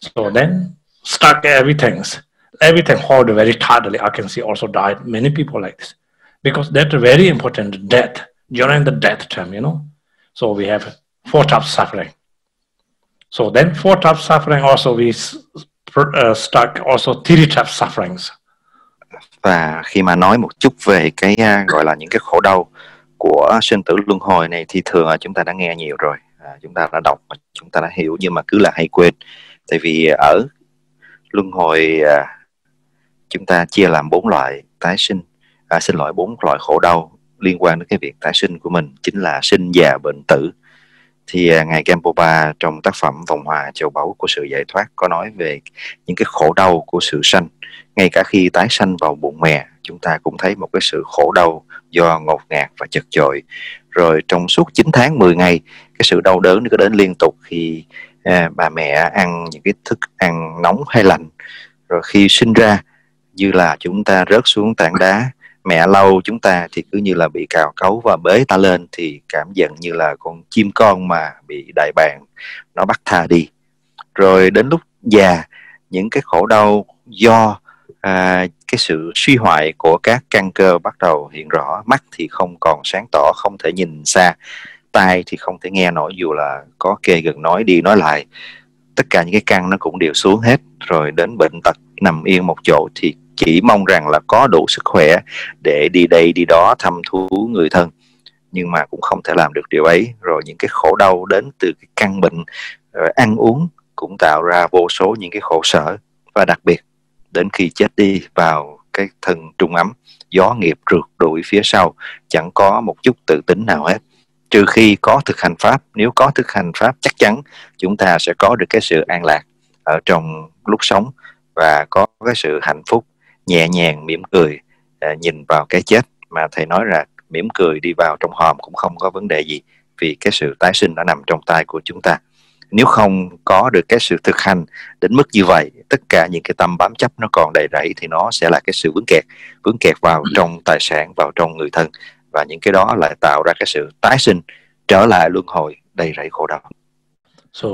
so 0.00 0.30
then 0.30 0.76
stuck 1.02 1.44
everything. 1.44 2.04
Everything 2.60 2.98
hold 2.98 3.28
very 3.30 3.54
tightly. 3.54 4.00
I 4.00 4.10
can 4.10 4.28
see 4.28 4.42
also 4.42 4.66
died 4.68 5.06
many 5.06 5.30
people 5.30 5.60
like 5.60 5.78
this 5.78 5.94
because 6.46 6.70
that's 6.70 6.94
very 6.94 7.26
important 7.28 7.88
death 7.88 8.16
during 8.52 8.84
the 8.84 8.92
death 8.92 9.28
term, 9.28 9.52
you 9.52 9.60
know. 9.60 9.80
So 10.34 10.52
we 10.52 10.66
have 10.68 10.84
four 11.30 11.44
types 11.44 11.66
of 11.66 11.72
suffering. 11.78 12.10
So 13.30 13.50
then 13.50 13.74
four 13.74 13.96
types 13.96 14.20
of 14.20 14.24
suffering 14.24 14.62
also 14.62 14.94
we 14.94 15.08
uh, 15.96 16.34
stuck 16.34 16.80
also 16.86 17.14
three 17.22 17.46
types 17.46 17.56
of 17.56 17.88
sufferings. 17.88 18.30
Và 19.42 19.82
khi 19.84 20.02
mà 20.02 20.16
nói 20.16 20.38
một 20.38 20.60
chút 20.60 20.74
về 20.84 21.10
cái 21.16 21.32
uh, 21.32 21.68
gọi 21.68 21.84
là 21.84 21.94
những 21.94 22.08
cái 22.08 22.20
khổ 22.22 22.40
đau 22.40 22.70
của 23.18 23.58
sinh 23.62 23.82
tử 23.82 23.96
luân 24.06 24.20
hồi 24.20 24.48
này 24.48 24.64
thì 24.68 24.82
thường 24.84 25.06
là 25.06 25.16
chúng 25.16 25.34
ta 25.34 25.44
đã 25.44 25.52
nghe 25.52 25.74
nhiều 25.76 25.96
rồi, 25.98 26.16
à, 26.38 26.50
chúng 26.62 26.74
ta 26.74 26.88
đã 26.92 27.00
đọc, 27.04 27.22
chúng 27.52 27.70
ta 27.70 27.80
đã 27.80 27.90
hiểu 27.92 28.16
nhưng 28.20 28.34
mà 28.34 28.42
cứ 28.48 28.58
là 28.58 28.70
hay 28.74 28.88
quên. 28.88 29.14
Tại 29.70 29.78
vì 29.82 30.06
ở 30.06 30.46
luân 31.30 31.50
hồi 31.50 32.00
uh, 32.02 32.26
chúng 33.28 33.46
ta 33.46 33.64
chia 33.64 33.88
làm 33.88 34.10
bốn 34.10 34.28
loại 34.28 34.62
tái 34.80 34.94
sinh, 34.98 35.20
à, 35.68 35.80
xin 35.80 35.96
lỗi 35.96 36.12
bốn 36.12 36.36
loại 36.42 36.58
khổ 36.60 36.78
đau 36.78 37.12
liên 37.38 37.62
quan 37.62 37.78
đến 37.78 37.88
cái 37.88 37.98
việc 38.02 38.14
tái 38.20 38.32
sinh 38.34 38.58
của 38.58 38.70
mình 38.70 38.94
chính 39.02 39.20
là 39.20 39.40
sinh 39.42 39.70
già 39.72 39.98
bệnh 40.02 40.22
tử. 40.28 40.50
Thì 41.26 41.48
à, 41.48 41.64
ngài 41.64 41.82
Gampopa 41.86 42.52
trong 42.60 42.82
tác 42.82 42.94
phẩm 43.00 43.14
vòng 43.28 43.44
hòa 43.44 43.70
châu 43.74 43.90
báu 43.90 44.14
của 44.18 44.26
sự 44.30 44.42
giải 44.50 44.64
thoát 44.68 44.86
có 44.96 45.08
nói 45.08 45.30
về 45.36 45.60
những 46.06 46.16
cái 46.16 46.24
khổ 46.28 46.52
đau 46.52 46.84
của 46.86 46.98
sự 47.00 47.20
sanh. 47.22 47.48
Ngay 47.96 48.08
cả 48.08 48.22
khi 48.22 48.48
tái 48.48 48.66
sanh 48.70 48.96
vào 49.00 49.14
bụng 49.14 49.40
mẹ 49.40 49.66
chúng 49.82 49.98
ta 49.98 50.18
cũng 50.22 50.36
thấy 50.38 50.56
một 50.56 50.68
cái 50.72 50.80
sự 50.82 51.02
khổ 51.06 51.32
đau 51.34 51.64
do 51.90 52.20
ngột 52.20 52.40
ngạt 52.48 52.70
và 52.78 52.86
chật 52.90 53.04
chội. 53.10 53.42
Rồi 53.90 54.22
trong 54.28 54.48
suốt 54.48 54.64
9 54.72 54.86
tháng 54.92 55.18
10 55.18 55.36
ngày 55.36 55.60
cái 55.98 56.02
sự 56.02 56.20
đau 56.20 56.40
đớn 56.40 56.62
nó 56.62 56.68
có 56.70 56.76
đến 56.76 56.92
liên 56.92 57.14
tục 57.18 57.36
khi 57.42 57.84
à, 58.22 58.50
bà 58.56 58.68
mẹ 58.68 58.90
ăn 58.92 59.44
những 59.50 59.62
cái 59.62 59.74
thức 59.84 59.98
ăn 60.16 60.62
nóng 60.62 60.82
hay 60.88 61.04
lạnh. 61.04 61.28
Rồi 61.88 62.02
khi 62.04 62.26
sinh 62.30 62.52
ra 62.52 62.82
như 63.32 63.52
là 63.52 63.76
chúng 63.78 64.04
ta 64.04 64.24
rớt 64.30 64.42
xuống 64.44 64.74
tảng 64.74 64.98
đá 64.98 65.30
mẹ 65.66 65.86
lâu 65.86 66.20
chúng 66.24 66.38
ta 66.38 66.68
thì 66.72 66.82
cứ 66.92 66.98
như 66.98 67.14
là 67.14 67.28
bị 67.28 67.46
cào 67.50 67.72
cấu 67.76 68.00
và 68.04 68.16
bế 68.16 68.44
ta 68.48 68.56
lên 68.56 68.86
thì 68.92 69.20
cảm 69.28 69.48
nhận 69.54 69.74
như 69.80 69.92
là 69.92 70.14
con 70.18 70.42
chim 70.50 70.70
con 70.74 71.08
mà 71.08 71.32
bị 71.48 71.72
đại 71.74 71.92
bàng 71.94 72.24
nó 72.74 72.84
bắt 72.84 73.00
tha 73.04 73.26
đi. 73.26 73.48
Rồi 74.14 74.50
đến 74.50 74.68
lúc 74.68 74.80
già 75.02 75.44
những 75.90 76.10
cái 76.10 76.22
khổ 76.26 76.46
đau 76.46 76.84
do 77.06 77.60
à, 78.00 78.46
cái 78.72 78.78
sự 78.78 79.12
suy 79.14 79.36
hoại 79.36 79.72
của 79.78 79.98
các 80.02 80.24
căn 80.30 80.52
cơ 80.52 80.78
bắt 80.78 80.98
đầu 80.98 81.30
hiện 81.32 81.48
rõ 81.48 81.82
mắt 81.86 82.04
thì 82.12 82.28
không 82.30 82.56
còn 82.60 82.80
sáng 82.84 83.06
tỏ 83.12 83.32
không 83.34 83.56
thể 83.58 83.72
nhìn 83.72 84.04
xa 84.04 84.34
tai 84.92 85.22
thì 85.26 85.36
không 85.36 85.58
thể 85.60 85.70
nghe 85.70 85.90
nổi 85.90 86.12
dù 86.16 86.32
là 86.32 86.62
có 86.78 86.96
kề 87.02 87.20
gần 87.20 87.42
nói 87.42 87.64
đi 87.64 87.80
nói 87.82 87.96
lại. 87.96 88.26
Tất 88.94 89.06
cả 89.10 89.22
những 89.22 89.32
cái 89.32 89.42
căn 89.46 89.70
nó 89.70 89.76
cũng 89.80 89.98
đều 89.98 90.14
xuống 90.14 90.40
hết 90.40 90.60
rồi 90.80 91.10
đến 91.10 91.38
bệnh 91.38 91.60
tật 91.64 91.76
nằm 92.00 92.24
yên 92.24 92.46
một 92.46 92.56
chỗ 92.62 92.88
thì 92.94 93.14
chỉ 93.36 93.60
mong 93.64 93.84
rằng 93.84 94.08
là 94.08 94.20
có 94.26 94.46
đủ 94.46 94.66
sức 94.68 94.82
khỏe 94.84 95.16
để 95.64 95.88
đi 95.92 96.06
đây 96.06 96.32
đi 96.32 96.44
đó 96.44 96.74
thăm 96.78 97.00
thú 97.10 97.28
người 97.50 97.68
thân. 97.70 97.90
Nhưng 98.52 98.70
mà 98.70 98.84
cũng 98.90 99.00
không 99.00 99.20
thể 99.24 99.34
làm 99.36 99.52
được 99.52 99.68
điều 99.70 99.84
ấy. 99.84 100.12
Rồi 100.20 100.42
những 100.44 100.56
cái 100.58 100.68
khổ 100.72 100.96
đau 100.96 101.24
đến 101.24 101.50
từ 101.58 101.72
cái 101.80 101.88
căn 101.96 102.20
bệnh 102.20 102.44
rồi 102.92 103.10
ăn 103.16 103.36
uống 103.36 103.68
cũng 103.96 104.16
tạo 104.18 104.42
ra 104.42 104.66
vô 104.70 104.86
số 104.90 105.14
những 105.18 105.30
cái 105.30 105.40
khổ 105.40 105.60
sở. 105.64 105.96
Và 106.34 106.44
đặc 106.44 106.60
biệt, 106.64 106.80
đến 107.30 107.48
khi 107.52 107.70
chết 107.70 107.96
đi 107.96 108.22
vào 108.34 108.78
cái 108.92 109.08
thân 109.22 109.38
trung 109.58 109.74
ấm, 109.74 109.92
gió 110.30 110.54
nghiệp 110.54 110.78
rượt 110.90 111.04
đuổi 111.18 111.42
phía 111.44 111.60
sau, 111.64 111.94
chẳng 112.28 112.50
có 112.54 112.80
một 112.80 112.94
chút 113.02 113.16
tự 113.26 113.40
tính 113.46 113.66
nào 113.66 113.84
hết. 113.84 113.98
Trừ 114.50 114.64
khi 114.68 114.96
có 115.00 115.20
thực 115.24 115.40
hành 115.40 115.54
pháp. 115.58 115.82
Nếu 115.94 116.10
có 116.14 116.30
thực 116.34 116.50
hành 116.50 116.72
pháp, 116.78 116.96
chắc 117.00 117.12
chắn 117.16 117.40
chúng 117.76 117.96
ta 117.96 118.16
sẽ 118.20 118.32
có 118.38 118.56
được 118.56 118.66
cái 118.70 118.80
sự 118.80 119.04
an 119.08 119.24
lạc 119.24 119.42
ở 119.84 120.00
trong 120.04 120.50
lúc 120.66 120.84
sống 120.84 121.10
và 121.54 121.86
có 121.90 122.06
cái 122.24 122.34
sự 122.34 122.58
hạnh 122.62 122.82
phúc 122.90 123.04
nhẹ 123.46 123.68
nhàng 123.68 124.06
mỉm 124.06 124.22
cười 124.24 124.58
à, 125.00 125.14
nhìn 125.20 125.44
vào 125.48 125.66
cái 125.68 125.82
chết. 125.82 126.00
Mà 126.30 126.46
thầy 126.52 126.66
nói 126.66 126.84
là 126.86 127.04
mỉm 127.30 127.48
cười 127.54 127.80
đi 127.80 127.92
vào 127.96 128.16
trong 128.20 128.30
hòm 128.34 128.56
cũng 128.58 128.74
không 128.74 128.96
có 128.98 129.10
vấn 129.10 129.28
đề 129.28 129.40
gì 129.40 129.60
vì 130.00 130.16
cái 130.20 130.30
sự 130.32 130.56
tái 130.58 130.70
sinh 130.74 130.94
đã 130.94 131.04
nằm 131.04 131.22
trong 131.26 131.40
tay 131.46 131.64
của 131.64 131.80
chúng 131.84 132.00
ta. 132.02 132.18
Nếu 132.70 132.86
không 132.86 133.28
có 133.44 133.70
được 133.70 133.88
cái 133.88 134.00
sự 134.00 134.16
thực 134.22 134.40
hành 134.40 134.64
đến 135.00 135.14
mức 135.14 135.28
như 135.32 135.44
vậy 135.44 135.70
tất 135.88 136.00
cả 136.08 136.26
những 136.26 136.42
cái 136.42 136.54
tâm 136.58 136.76
bám 136.78 136.94
chấp 136.94 137.12
nó 137.18 137.28
còn 137.32 137.52
đầy 137.54 137.66
rẫy 137.72 137.92
thì 137.96 138.06
nó 138.06 138.28
sẽ 138.32 138.50
là 138.50 138.60
cái 138.64 138.72
sự 138.72 138.92
vướng 138.94 139.04
kẹt 139.06 139.24
vướng 139.64 139.76
kẹt 139.80 140.00
vào 140.00 140.24
trong 140.34 140.58
tài 140.64 140.78
sản 140.80 141.12
vào 141.16 141.30
trong 141.36 141.56
người 141.56 141.68
thân. 141.72 141.90
Và 142.32 142.44
những 142.48 142.60
cái 142.60 142.72
đó 142.72 142.94
lại 142.98 143.14
tạo 143.20 143.42
ra 143.46 143.52
cái 143.58 143.66
sự 143.66 143.90
tái 144.00 144.16
sinh 144.18 144.40
trở 144.88 145.06
lại 145.06 145.30
luân 145.30 145.44
hồi 145.46 145.76
đầy 145.94 146.12
rẫy 146.16 146.28
khổ 146.30 146.46
đau. 146.46 146.70
So 147.52 147.68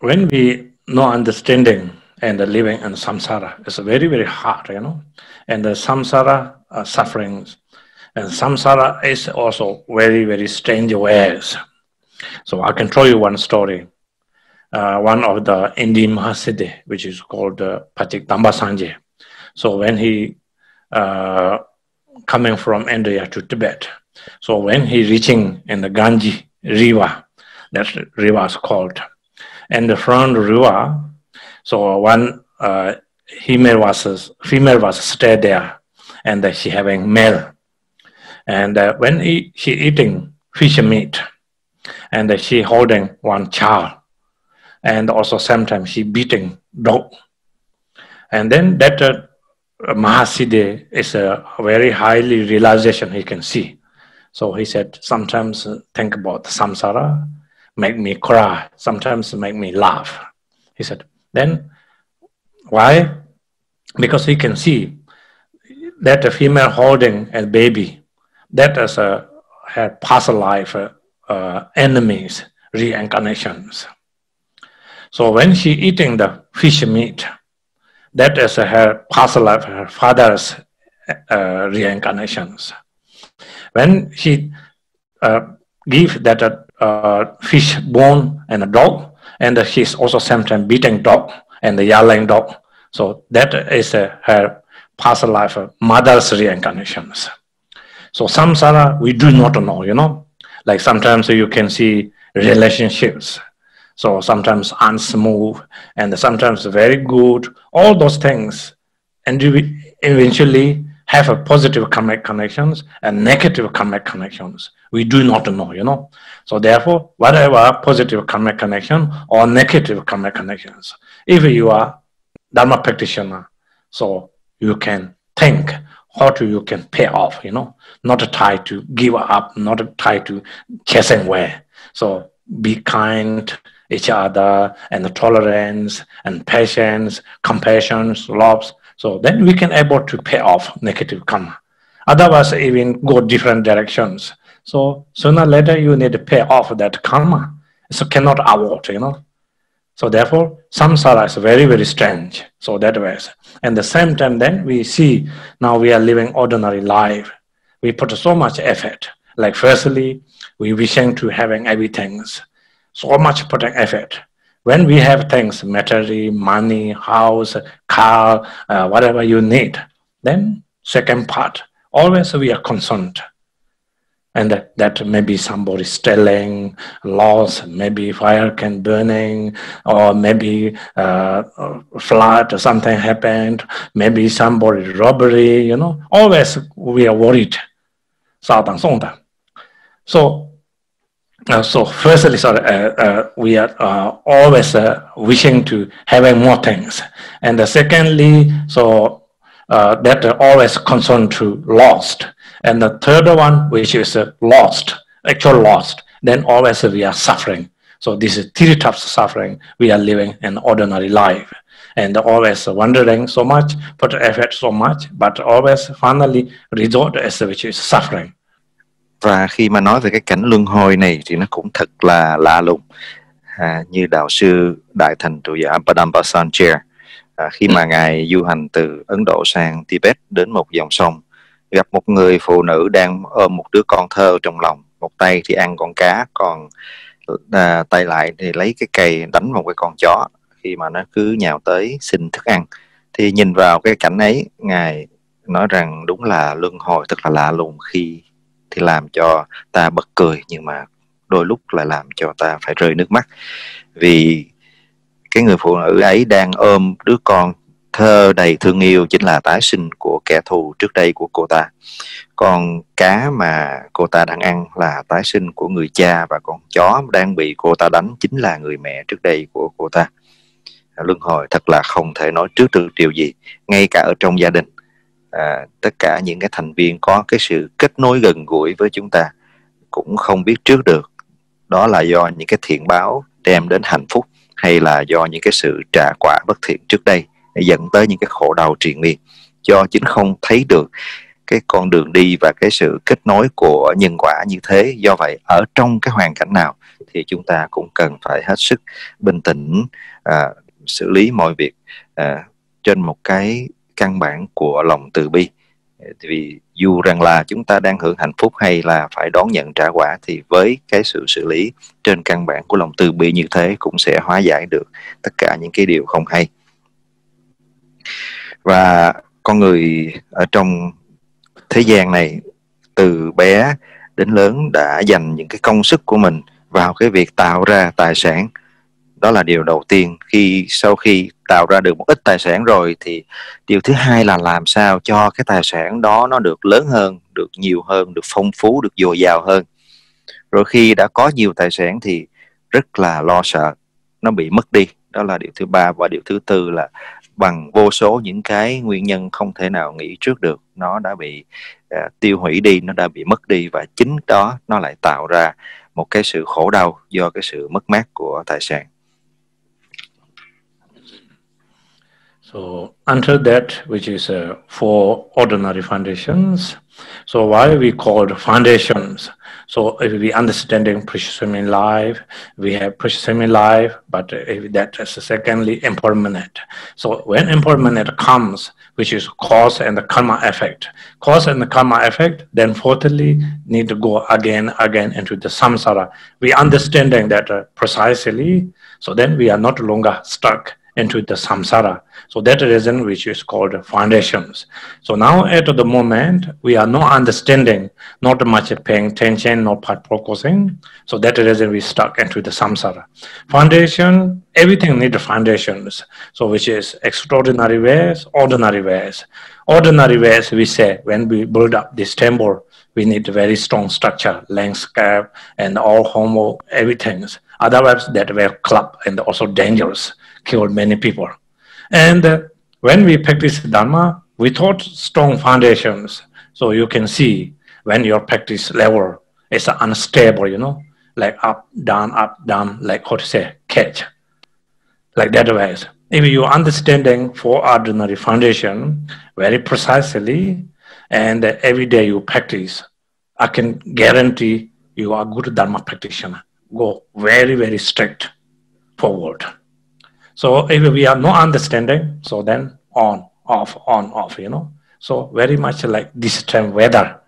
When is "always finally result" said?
215.40-217.16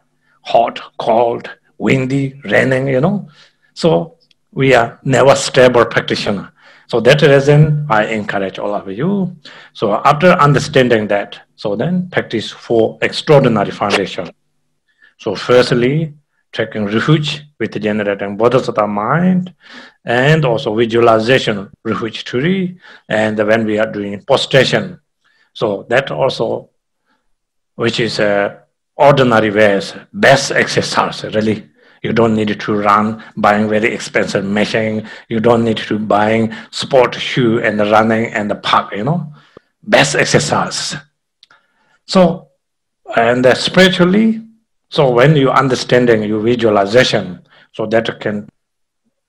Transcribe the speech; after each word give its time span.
hot, 0.43 0.81
cold, 0.99 1.51
windy, 1.79 2.41
raining, 2.45 2.89
you 2.89 3.01
know. 3.01 3.29
So 3.75 4.19
we 4.53 4.75
are 4.75 4.99
never 5.05 5.35
stable 5.35 5.85
practitioner. 5.85 6.53
So 6.87 7.01
that 7.01 7.23
reason 7.23 7.87
I 7.91 8.07
encourage 8.07 8.59
all 8.59 8.75
of 8.75 8.89
you. 8.91 9.37
So 9.73 10.01
after 10.05 10.33
understanding 10.33 11.09
that, 11.09 11.41
so 11.57 11.77
then 11.77 12.09
practice 12.11 12.51
four 12.51 12.99
extraordinary 13.03 13.71
foundation. 13.71 14.31
So 15.19 15.35
firstly, 15.35 16.15
taking 16.55 16.87
refuge 16.87 17.43
with 17.59 17.83
generating 17.83 18.37
bodhisattva 18.37 18.87
mind 18.87 19.55
and 20.05 20.45
also 20.45 20.75
visualization 20.75 21.69
refuge 21.85 22.25
tree 22.25 22.79
and 23.09 23.37
when 23.39 23.67
we 23.67 23.79
are 23.79 23.91
doing 23.91 24.23
postration 24.23 24.99
so 25.53 25.85
that 25.91 26.11
also 26.11 26.71
which 27.75 28.01
is 28.01 28.19
a 28.19 28.65
ordinary 28.97 29.51
ways 29.51 29.95
best 30.13 30.53
exercise 30.53 31.25
really. 31.35 31.69
You 32.03 32.13
don't 32.13 32.35
need 32.35 32.61
to 32.61 32.75
run 32.75 33.25
buying 33.35 33.67
very 33.67 33.95
expensive 33.95 34.45
machine. 34.45 35.09
You 35.31 35.41
don't 35.41 35.65
need 35.65 35.79
to 35.79 35.99
buying 35.99 36.55
sport 36.71 37.15
shoe 37.15 37.61
and 37.61 37.79
running 37.79 38.27
and 38.27 38.51
the 38.51 38.57
park 38.57 38.95
you 38.95 39.05
know. 39.05 39.33
Best 39.83 40.15
exercise. 40.15 40.97
So 42.07 42.49
and 43.17 43.47
spiritually 43.57 44.44
so 44.95 45.11
when 45.11 45.35
you 45.35 45.51
understanding 45.51 46.23
your 46.23 46.41
visualization, 46.41 47.41
so 47.73 47.85
that 47.87 48.21
can 48.21 48.49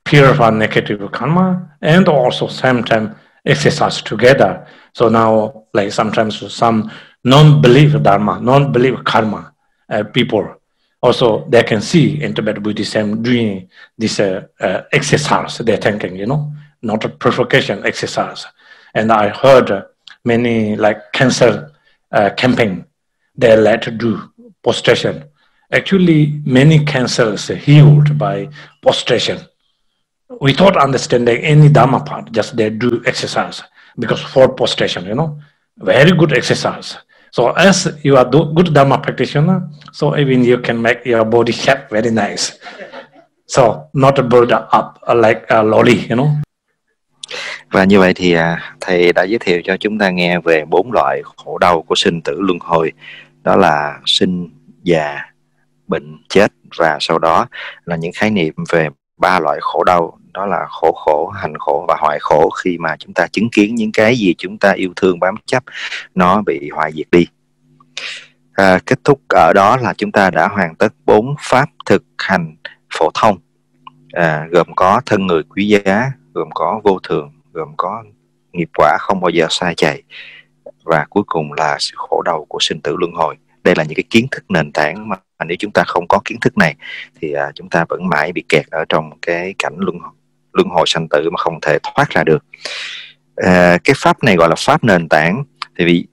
purify 0.03 0.51
negative 0.51 1.11
karma 1.11 1.75
and 1.81 2.07
also 2.07 2.47
sometimes 2.47 3.15
exercise 3.43 3.99
together. 4.03 4.67
So 4.93 5.09
now, 5.09 5.63
like 5.73 5.91
sometimes 5.91 6.53
some 6.53 6.91
non-belief 7.23 7.99
dharma, 8.03 8.39
non-belief 8.39 9.03
karma 9.05 9.53
uh, 9.89 10.03
people, 10.03 10.55
also 11.01 11.49
they 11.49 11.63
can 11.63 11.81
see 11.81 12.21
in 12.21 12.35
Tibet 12.35 12.61
Buddhism 12.61 13.23
doing 13.23 13.67
this 13.97 14.19
uh, 14.19 14.45
uh, 14.59 14.83
exercise. 14.93 15.57
They're 15.57 15.77
thinking, 15.77 16.15
you 16.15 16.27
know, 16.27 16.53
not 16.83 17.03
a 17.05 17.09
purification 17.09 17.83
exercise. 17.87 18.45
And 18.93 19.11
I 19.11 19.29
heard 19.29 19.85
many 20.23 20.75
like 20.75 21.11
cancer 21.11 21.71
uh, 22.11 22.29
camping, 22.37 22.85
they 23.35 23.57
let 23.57 23.97
do 23.97 24.31
postration 24.61 25.25
Actually, 25.71 26.41
many 26.45 26.85
cancers 26.85 27.47
healed 27.47 28.17
by 28.17 28.49
prostration. 28.81 29.39
Without 30.41 30.77
understanding 30.77 31.37
any 31.37 31.69
Dharma 31.69 31.99
part, 31.99 32.31
just 32.31 32.55
they 32.57 32.69
do 32.69 33.01
exercise 33.05 33.63
because 33.97 34.21
for 34.21 34.49
prostration, 34.49 35.05
you 35.05 35.15
know, 35.15 35.39
very 35.77 36.11
good 36.11 36.33
exercise. 36.33 36.97
So 37.31 37.51
as 37.51 37.87
you 38.03 38.17
are 38.17 38.25
good 38.25 38.73
Dharma 38.73 38.97
practitioner, 38.97 39.69
so 39.91 40.17
even 40.17 40.43
you 40.43 40.57
can 40.57 40.81
make 40.81 41.05
your 41.05 41.25
body 41.25 41.51
shape 41.51 41.89
very 41.89 42.11
nice. 42.11 42.57
So 43.47 43.89
not 43.93 44.19
a 44.19 44.23
build 44.23 44.51
up 44.51 44.99
like 45.15 45.45
a 45.49 45.63
lolly, 45.63 46.07
you 46.09 46.15
know. 46.15 46.29
Và 47.71 47.83
như 47.83 47.99
vậy 47.99 48.13
thì 48.13 48.35
thầy 48.81 49.13
đã 49.13 49.23
giới 49.23 49.39
thiệu 49.39 49.61
cho 49.63 49.77
chúng 49.77 49.99
ta 49.99 50.09
nghe 50.09 50.39
về 50.39 50.65
bốn 50.65 50.91
loại 50.91 51.21
khổ 51.23 51.57
đau 51.57 51.81
của 51.81 51.95
sinh 51.95 52.21
tử 52.21 52.41
luân 52.41 52.59
hồi. 52.59 52.91
Đó 53.43 53.55
là 53.55 53.99
sinh, 54.05 54.49
già, 54.83 55.21
bệnh 55.87 56.17
chết 56.29 56.53
và 56.77 56.97
sau 56.99 57.19
đó 57.19 57.47
là 57.85 57.95
những 57.95 58.11
khái 58.15 58.29
niệm 58.29 58.53
về 58.69 58.89
ba 59.17 59.39
loại 59.39 59.57
khổ 59.61 59.83
đau. 59.83 60.17
Đó 60.33 60.45
là 60.45 60.65
khổ 60.69 60.91
khổ 60.91 61.27
hành 61.27 61.53
khổ 61.59 61.85
và 61.87 61.97
hoại 61.99 62.19
khổ. 62.21 62.49
Khi 62.49 62.77
mà 62.77 62.95
chúng 62.99 63.13
ta 63.13 63.27
chứng 63.31 63.49
kiến 63.51 63.75
những 63.75 63.91
cái 63.91 64.15
gì 64.15 64.35
chúng 64.37 64.57
ta 64.57 64.71
yêu 64.71 64.89
thương 64.95 65.19
bám 65.19 65.35
chấp 65.45 65.63
nó 66.15 66.41
bị 66.41 66.69
hoại 66.73 66.91
diệt 66.93 67.07
đi. 67.11 67.27
À, 68.53 68.79
kết 68.85 68.99
thúc 69.03 69.19
ở 69.29 69.53
đó 69.55 69.77
là 69.77 69.93
chúng 69.97 70.11
ta 70.11 70.29
đã 70.29 70.47
hoàn 70.47 70.75
tất 70.75 70.93
bốn 71.05 71.35
pháp 71.39 71.69
thực 71.85 72.03
hành 72.17 72.55
phổ 72.93 73.09
thông. 73.13 73.37
À, 74.11 74.47
gồm 74.51 74.67
có 74.75 75.01
thân 75.05 75.27
người 75.27 75.43
quý 75.43 75.67
giá 75.67 76.11
gồm 76.33 76.49
có 76.53 76.81
vô 76.83 76.99
thường 77.03 77.31
gồm 77.53 77.73
có 77.77 78.03
nghiệp 78.53 78.69
quả 78.77 78.97
không 78.99 79.21
bao 79.21 79.29
giờ 79.29 79.47
sai 79.49 79.75
chạy 79.75 80.03
và 80.83 81.05
cuối 81.09 81.23
cùng 81.27 81.53
là 81.53 81.77
sự 81.79 81.93
khổ 81.97 82.21
đau 82.21 82.45
của 82.49 82.57
sinh 82.61 82.81
tử 82.81 82.95
luân 82.99 83.11
hồi 83.13 83.35
đây 83.65 83.75
là 83.77 83.83
những 83.83 83.95
cái 83.95 84.03
kiến 84.09 84.27
thức 84.31 84.43
nền 84.49 84.71
tảng 84.71 85.09
mà 85.09 85.15
nếu 85.45 85.57
chúng 85.59 85.71
ta 85.71 85.83
không 85.87 86.07
có 86.07 86.19
kiến 86.25 86.37
thức 86.41 86.57
này 86.57 86.75
thì 87.21 87.33
à, 87.33 87.51
chúng 87.55 87.69
ta 87.69 87.85
vẫn 87.89 88.07
mãi 88.07 88.31
bị 88.33 88.43
kẹt 88.49 88.65
ở 88.71 88.85
trong 88.89 89.11
cái 89.21 89.53
cảnh 89.59 89.73
luân 89.77 89.97
luân 90.53 90.69
hồi 90.69 90.83
sanh 90.87 91.07
tử 91.09 91.29
mà 91.31 91.37
không 91.37 91.59
thể 91.61 91.77
thoát 91.83 92.09
ra 92.09 92.23
được. 92.23 92.45
À, 93.35 93.77
cái 93.83 93.93
pháp 93.97 94.23
này 94.23 94.35
gọi 94.35 94.49
là 94.49 94.55
pháp 94.57 94.83
nền 94.83 95.09
tảng 95.09 95.43
thì 95.77 95.85
vì 95.85 96.05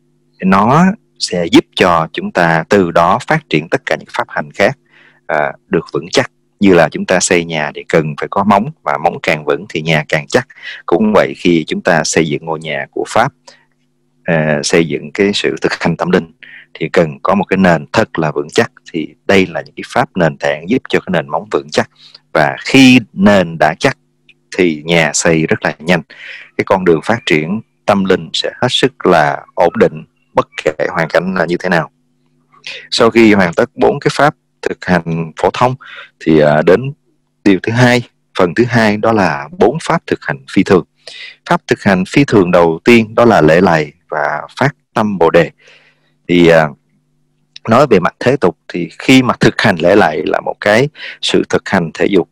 nó 0.45 0.85
sẽ 1.19 1.47
giúp 1.53 1.65
cho 1.77 2.09
chúng 2.13 2.33
ta 2.33 2.65
từ 2.69 2.91
đó 2.91 3.19
phát 3.27 3.49
triển 3.49 3.69
tất 3.69 3.83
cả 3.87 3.97
những 3.97 4.09
pháp 4.13 4.29
hành 4.29 4.51
khác 4.51 4.79
à, 5.27 5.53
được 5.69 5.87
vững 5.93 6.09
chắc. 6.11 6.31
Như 6.61 6.75
là 6.75 6.89
chúng 6.89 7.07
ta 7.07 7.21
xây 7.21 7.45
nhà 7.45 7.71
thì 7.75 7.85
cần 7.89 8.15
phải 8.21 8.29
có 8.31 8.45
móng 8.45 8.71
và 8.83 8.99
móng 9.05 9.19
càng 9.23 9.45
vững 9.45 9.67
thì 9.69 9.83
nhà 9.83 10.05
càng 10.09 10.27
chắc. 10.27 10.49
Cũng 10.87 11.13
vậy 11.15 11.35
khi 11.37 11.65
chúng 11.67 11.81
ta 11.81 12.05
xây 12.05 12.29
dựng 12.29 12.45
ngôi 12.45 12.59
nhà 12.59 12.87
của 12.91 13.05
pháp 13.09 13.33
à, 14.25 14.61
xây 14.63 14.89
dựng 14.89 15.11
cái 15.15 15.31
sự 15.35 15.57
thực 15.61 15.73
hành 15.81 15.97
tâm 15.97 16.11
linh 16.11 16.33
thì 16.75 16.89
cần 16.93 17.19
có 17.23 17.35
một 17.35 17.45
cái 17.45 17.57
nền 17.57 17.87
thật 17.93 18.19
là 18.19 18.31
vững 18.31 18.49
chắc. 18.51 18.73
Thì 18.93 19.15
đây 19.27 19.47
là 19.47 19.61
những 19.61 19.75
cái 19.75 19.85
pháp 19.87 20.17
nền 20.17 20.37
tảng 20.37 20.69
giúp 20.69 20.83
cho 20.89 21.01
cái 21.01 21.11
nền 21.13 21.29
móng 21.29 21.49
vững 21.51 21.69
chắc. 21.73 21.91
Và 22.33 22.57
khi 22.65 23.01
nền 23.13 23.59
đã 23.59 23.75
chắc 23.79 23.97
thì 24.57 24.83
nhà 24.85 25.11
xây 25.15 25.47
rất 25.47 25.65
là 25.65 25.75
nhanh. 25.79 26.03
Cái 26.57 26.65
con 26.65 26.85
đường 26.85 27.01
phát 27.05 27.19
triển 27.27 27.61
tâm 27.87 28.05
linh 28.05 28.31
sẽ 28.33 28.51
hết 28.63 28.69
sức 28.71 29.07
là 29.07 29.43
ổn 29.55 29.73
định, 29.79 30.05
bất 30.35 30.49
kể 30.65 30.87
hoàn 30.89 31.09
cảnh 31.09 31.35
là 31.35 31.45
như 31.45 31.57
thế 31.61 31.69
nào. 31.69 31.91
Sau 32.91 33.11
khi 33.11 33.35
hoàn 33.35 33.55
tất 33.55 33.71
bốn 33.75 34.01
cái 34.01 34.11
pháp 34.15 34.35
thực 34.63 34.85
hành 34.85 35.33
phổ 35.37 35.51
thông, 35.53 35.75
thì 36.21 36.41
à, 36.41 36.63
đến 36.63 36.93
điều 37.45 37.59
thứ 37.63 37.73
hai, 37.73 38.03
phần 38.39 38.55
thứ 38.55 38.65
hai 38.69 38.97
đó 38.97 39.13
là 39.13 39.49
bốn 39.59 39.79
pháp 39.83 40.03
thực 40.07 40.19
hành 40.23 40.45
phi 40.53 40.63
thường. 40.63 40.85
Pháp 41.49 41.61
thực 41.67 41.83
hành 41.83 42.05
phi 42.09 42.25
thường 42.25 42.51
đầu 42.51 42.81
tiên 42.85 43.15
đó 43.15 43.25
là 43.25 43.41
lễ 43.41 43.61
lạy 43.61 43.93
và 44.09 44.41
phát 44.59 44.71
tâm 44.95 45.19
bồ 45.19 45.31
đề 45.31 45.51
thì 46.29 46.49
à, 46.49 46.69
nói 47.69 47.87
về 47.91 48.01
mặt 48.01 48.15
thế 48.21 48.37
tục 48.37 48.59
thì 48.69 48.89
khi 48.99 49.23
mà 49.23 49.35
thực 49.41 49.61
hành 49.61 49.77
lễ 49.77 49.97
lạy 49.97 50.23
là 50.27 50.41
một 50.41 50.55
cái 50.61 50.89
sự 51.23 51.43
thực 51.49 51.69
hành 51.69 51.91
thể 51.95 52.07
dục 52.07 52.29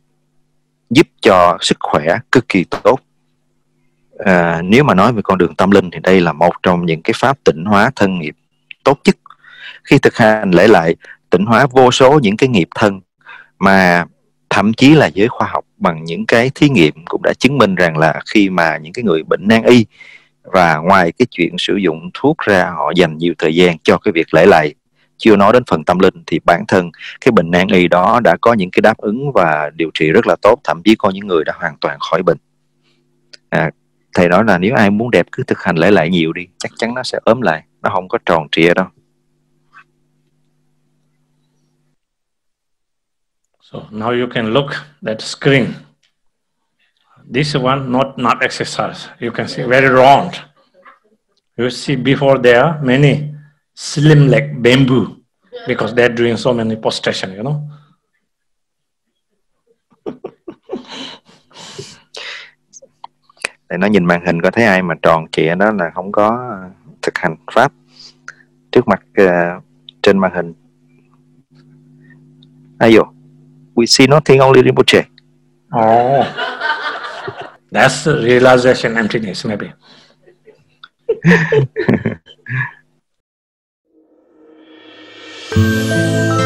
giúp 0.91 1.07
cho 1.21 1.59
sức 1.61 1.77
khỏe 1.81 2.19
cực 2.33 2.49
kỳ 2.49 2.65
tốt. 2.65 3.01
À, 4.19 4.63
nếu 4.65 4.85
mà 4.85 4.95
nói 4.95 5.13
về 5.13 5.21
con 5.25 5.39
đường 5.39 5.55
tâm 5.55 5.71
linh 5.71 5.91
thì 5.91 5.99
đây 6.03 6.21
là 6.21 6.33
một 6.33 6.53
trong 6.63 6.87
những 6.87 7.03
cái 7.03 7.15
pháp 7.17 7.39
tịnh 7.45 7.65
hóa 7.65 7.91
thân 7.97 8.19
nghiệp 8.19 8.35
tốt 8.85 8.99
nhất. 9.05 9.17
Khi 9.85 9.99
thực 9.99 10.17
hành 10.17 10.51
lễ 10.51 10.69
lại 10.69 10.97
tịnh 11.31 11.47
hóa 11.47 11.67
vô 11.71 11.91
số 11.91 12.19
những 12.23 12.37
cái 12.37 12.49
nghiệp 12.49 12.69
thân 12.75 13.01
mà 13.59 14.05
thậm 14.51 14.73
chí 14.73 14.95
là 14.95 15.07
giới 15.07 15.29
khoa 15.29 15.49
học 15.49 15.65
bằng 15.77 16.05
những 16.05 16.27
cái 16.27 16.51
thí 16.55 16.69
nghiệm 16.69 16.95
cũng 17.05 17.23
đã 17.23 17.33
chứng 17.39 17.59
minh 17.59 17.75
rằng 17.75 17.99
là 17.99 18.21
khi 18.27 18.51
mà 18.51 18.77
những 18.77 18.93
cái 18.93 19.03
người 19.03 19.23
bệnh 19.23 19.49
nan 19.49 19.63
y 19.63 19.87
và 20.43 20.77
ngoài 20.77 21.13
cái 21.19 21.27
chuyện 21.31 21.55
sử 21.59 21.77
dụng 21.77 22.11
thuốc 22.15 22.39
ra 22.39 22.71
họ 22.77 22.93
dành 22.97 23.19
nhiều 23.19 23.35
thời 23.39 23.55
gian 23.55 23.79
cho 23.79 23.99
cái 23.99 24.13
việc 24.13 24.35
lễ 24.35 24.47
lạy. 24.47 24.75
Chưa 25.17 25.37
nói 25.37 25.53
đến 25.53 25.63
phần 25.67 25.85
tâm 25.85 25.99
linh 25.99 26.15
thì 26.27 26.39
bản 26.45 26.65
thân 26.69 26.91
cái 27.21 27.33
bệnh 27.33 27.51
nan 27.51 27.69
y 27.69 27.89
đó 27.89 28.21
đã 28.25 28.37
có 28.41 28.53
những 28.53 28.71
cái 28.71 28.81
đáp 28.81 28.99
ứng 28.99 29.33
và 29.33 29.71
điều 29.75 29.91
trị 29.95 30.11
rất 30.11 30.27
là 30.27 30.37
tốt 30.43 30.61
thậm 30.65 30.83
chí 30.85 30.95
có 30.95 31.11
những 31.11 31.27
người 31.27 31.45
đã 31.45 31.53
hoàn 31.57 31.77
toàn 31.81 31.99
khỏi 32.01 32.23
bệnh. 32.23 32.39
À, 33.49 33.71
thầy 34.15 34.29
nói 34.29 34.45
là 34.47 34.59
nếu 34.59 34.75
ai 34.75 34.91
muốn 34.91 35.11
đẹp 35.11 35.27
cứ 35.33 35.43
thực 35.47 35.59
hành 35.63 35.77
lễ 35.77 35.91
lại 35.91 36.11
nhiều 36.11 36.33
đi 36.33 36.47
chắc 36.59 36.73
chắn 36.79 36.95
nó 36.95 37.03
sẽ 37.03 37.19
ốm 37.25 37.41
lại 37.41 37.65
nó 37.83 37.91
không 37.91 38.09
có 38.09 38.19
tròn 38.27 38.47
trịa 38.53 38.75
đâu. 38.75 38.87
So 43.73 43.79
now 43.91 44.21
you 44.21 44.27
can 44.35 44.53
look 44.53 44.71
that 45.07 45.21
screen. 45.21 45.67
This 47.35 47.55
one 47.55 47.93
not 47.93 48.19
not 48.19 48.43
exercise. 48.43 49.09
You 49.21 49.31
can 49.31 49.49
see 49.49 49.63
very 49.63 49.89
round. 49.89 50.33
You 51.57 51.71
see 51.71 51.97
before 51.97 52.39
there 52.39 52.81
many 52.83 53.35
slim 53.75 54.29
like 54.29 54.63
bamboo 54.63 55.17
because 55.67 55.95
they're 55.95 56.15
doing 56.15 56.37
so 56.37 56.53
many 56.53 56.77
postration, 56.77 57.37
you 57.37 57.43
know. 57.43 57.61
Để 63.69 63.77
nó 63.77 63.87
nhìn 63.87 64.05
màn 64.05 64.27
hình 64.27 64.43
có 64.43 64.51
thấy 64.51 64.65
ai 64.65 64.83
mà 64.83 64.95
tròn 65.03 65.27
trịa 65.33 65.55
đó 65.55 65.71
là 65.79 65.91
không 65.95 66.13
có 66.13 66.57
thực 67.03 67.19
hành 67.19 67.37
pháp 67.53 67.73
trước 68.73 68.89
mặt 68.89 69.03
uh, 69.23 69.65
trên 70.03 70.19
màn 70.19 70.33
hình. 70.35 70.55
Ayo, 72.79 73.05
we 73.75 73.87
see 73.87 74.07
nothing 74.07 74.41
only 74.41 74.63
Rinpoche. 74.63 75.03
Oh, 75.77 76.27
That's 77.71 78.05
the 78.05 78.17
realization 78.17 78.97
emptiness, 78.99 79.45
maybe. 79.45 79.73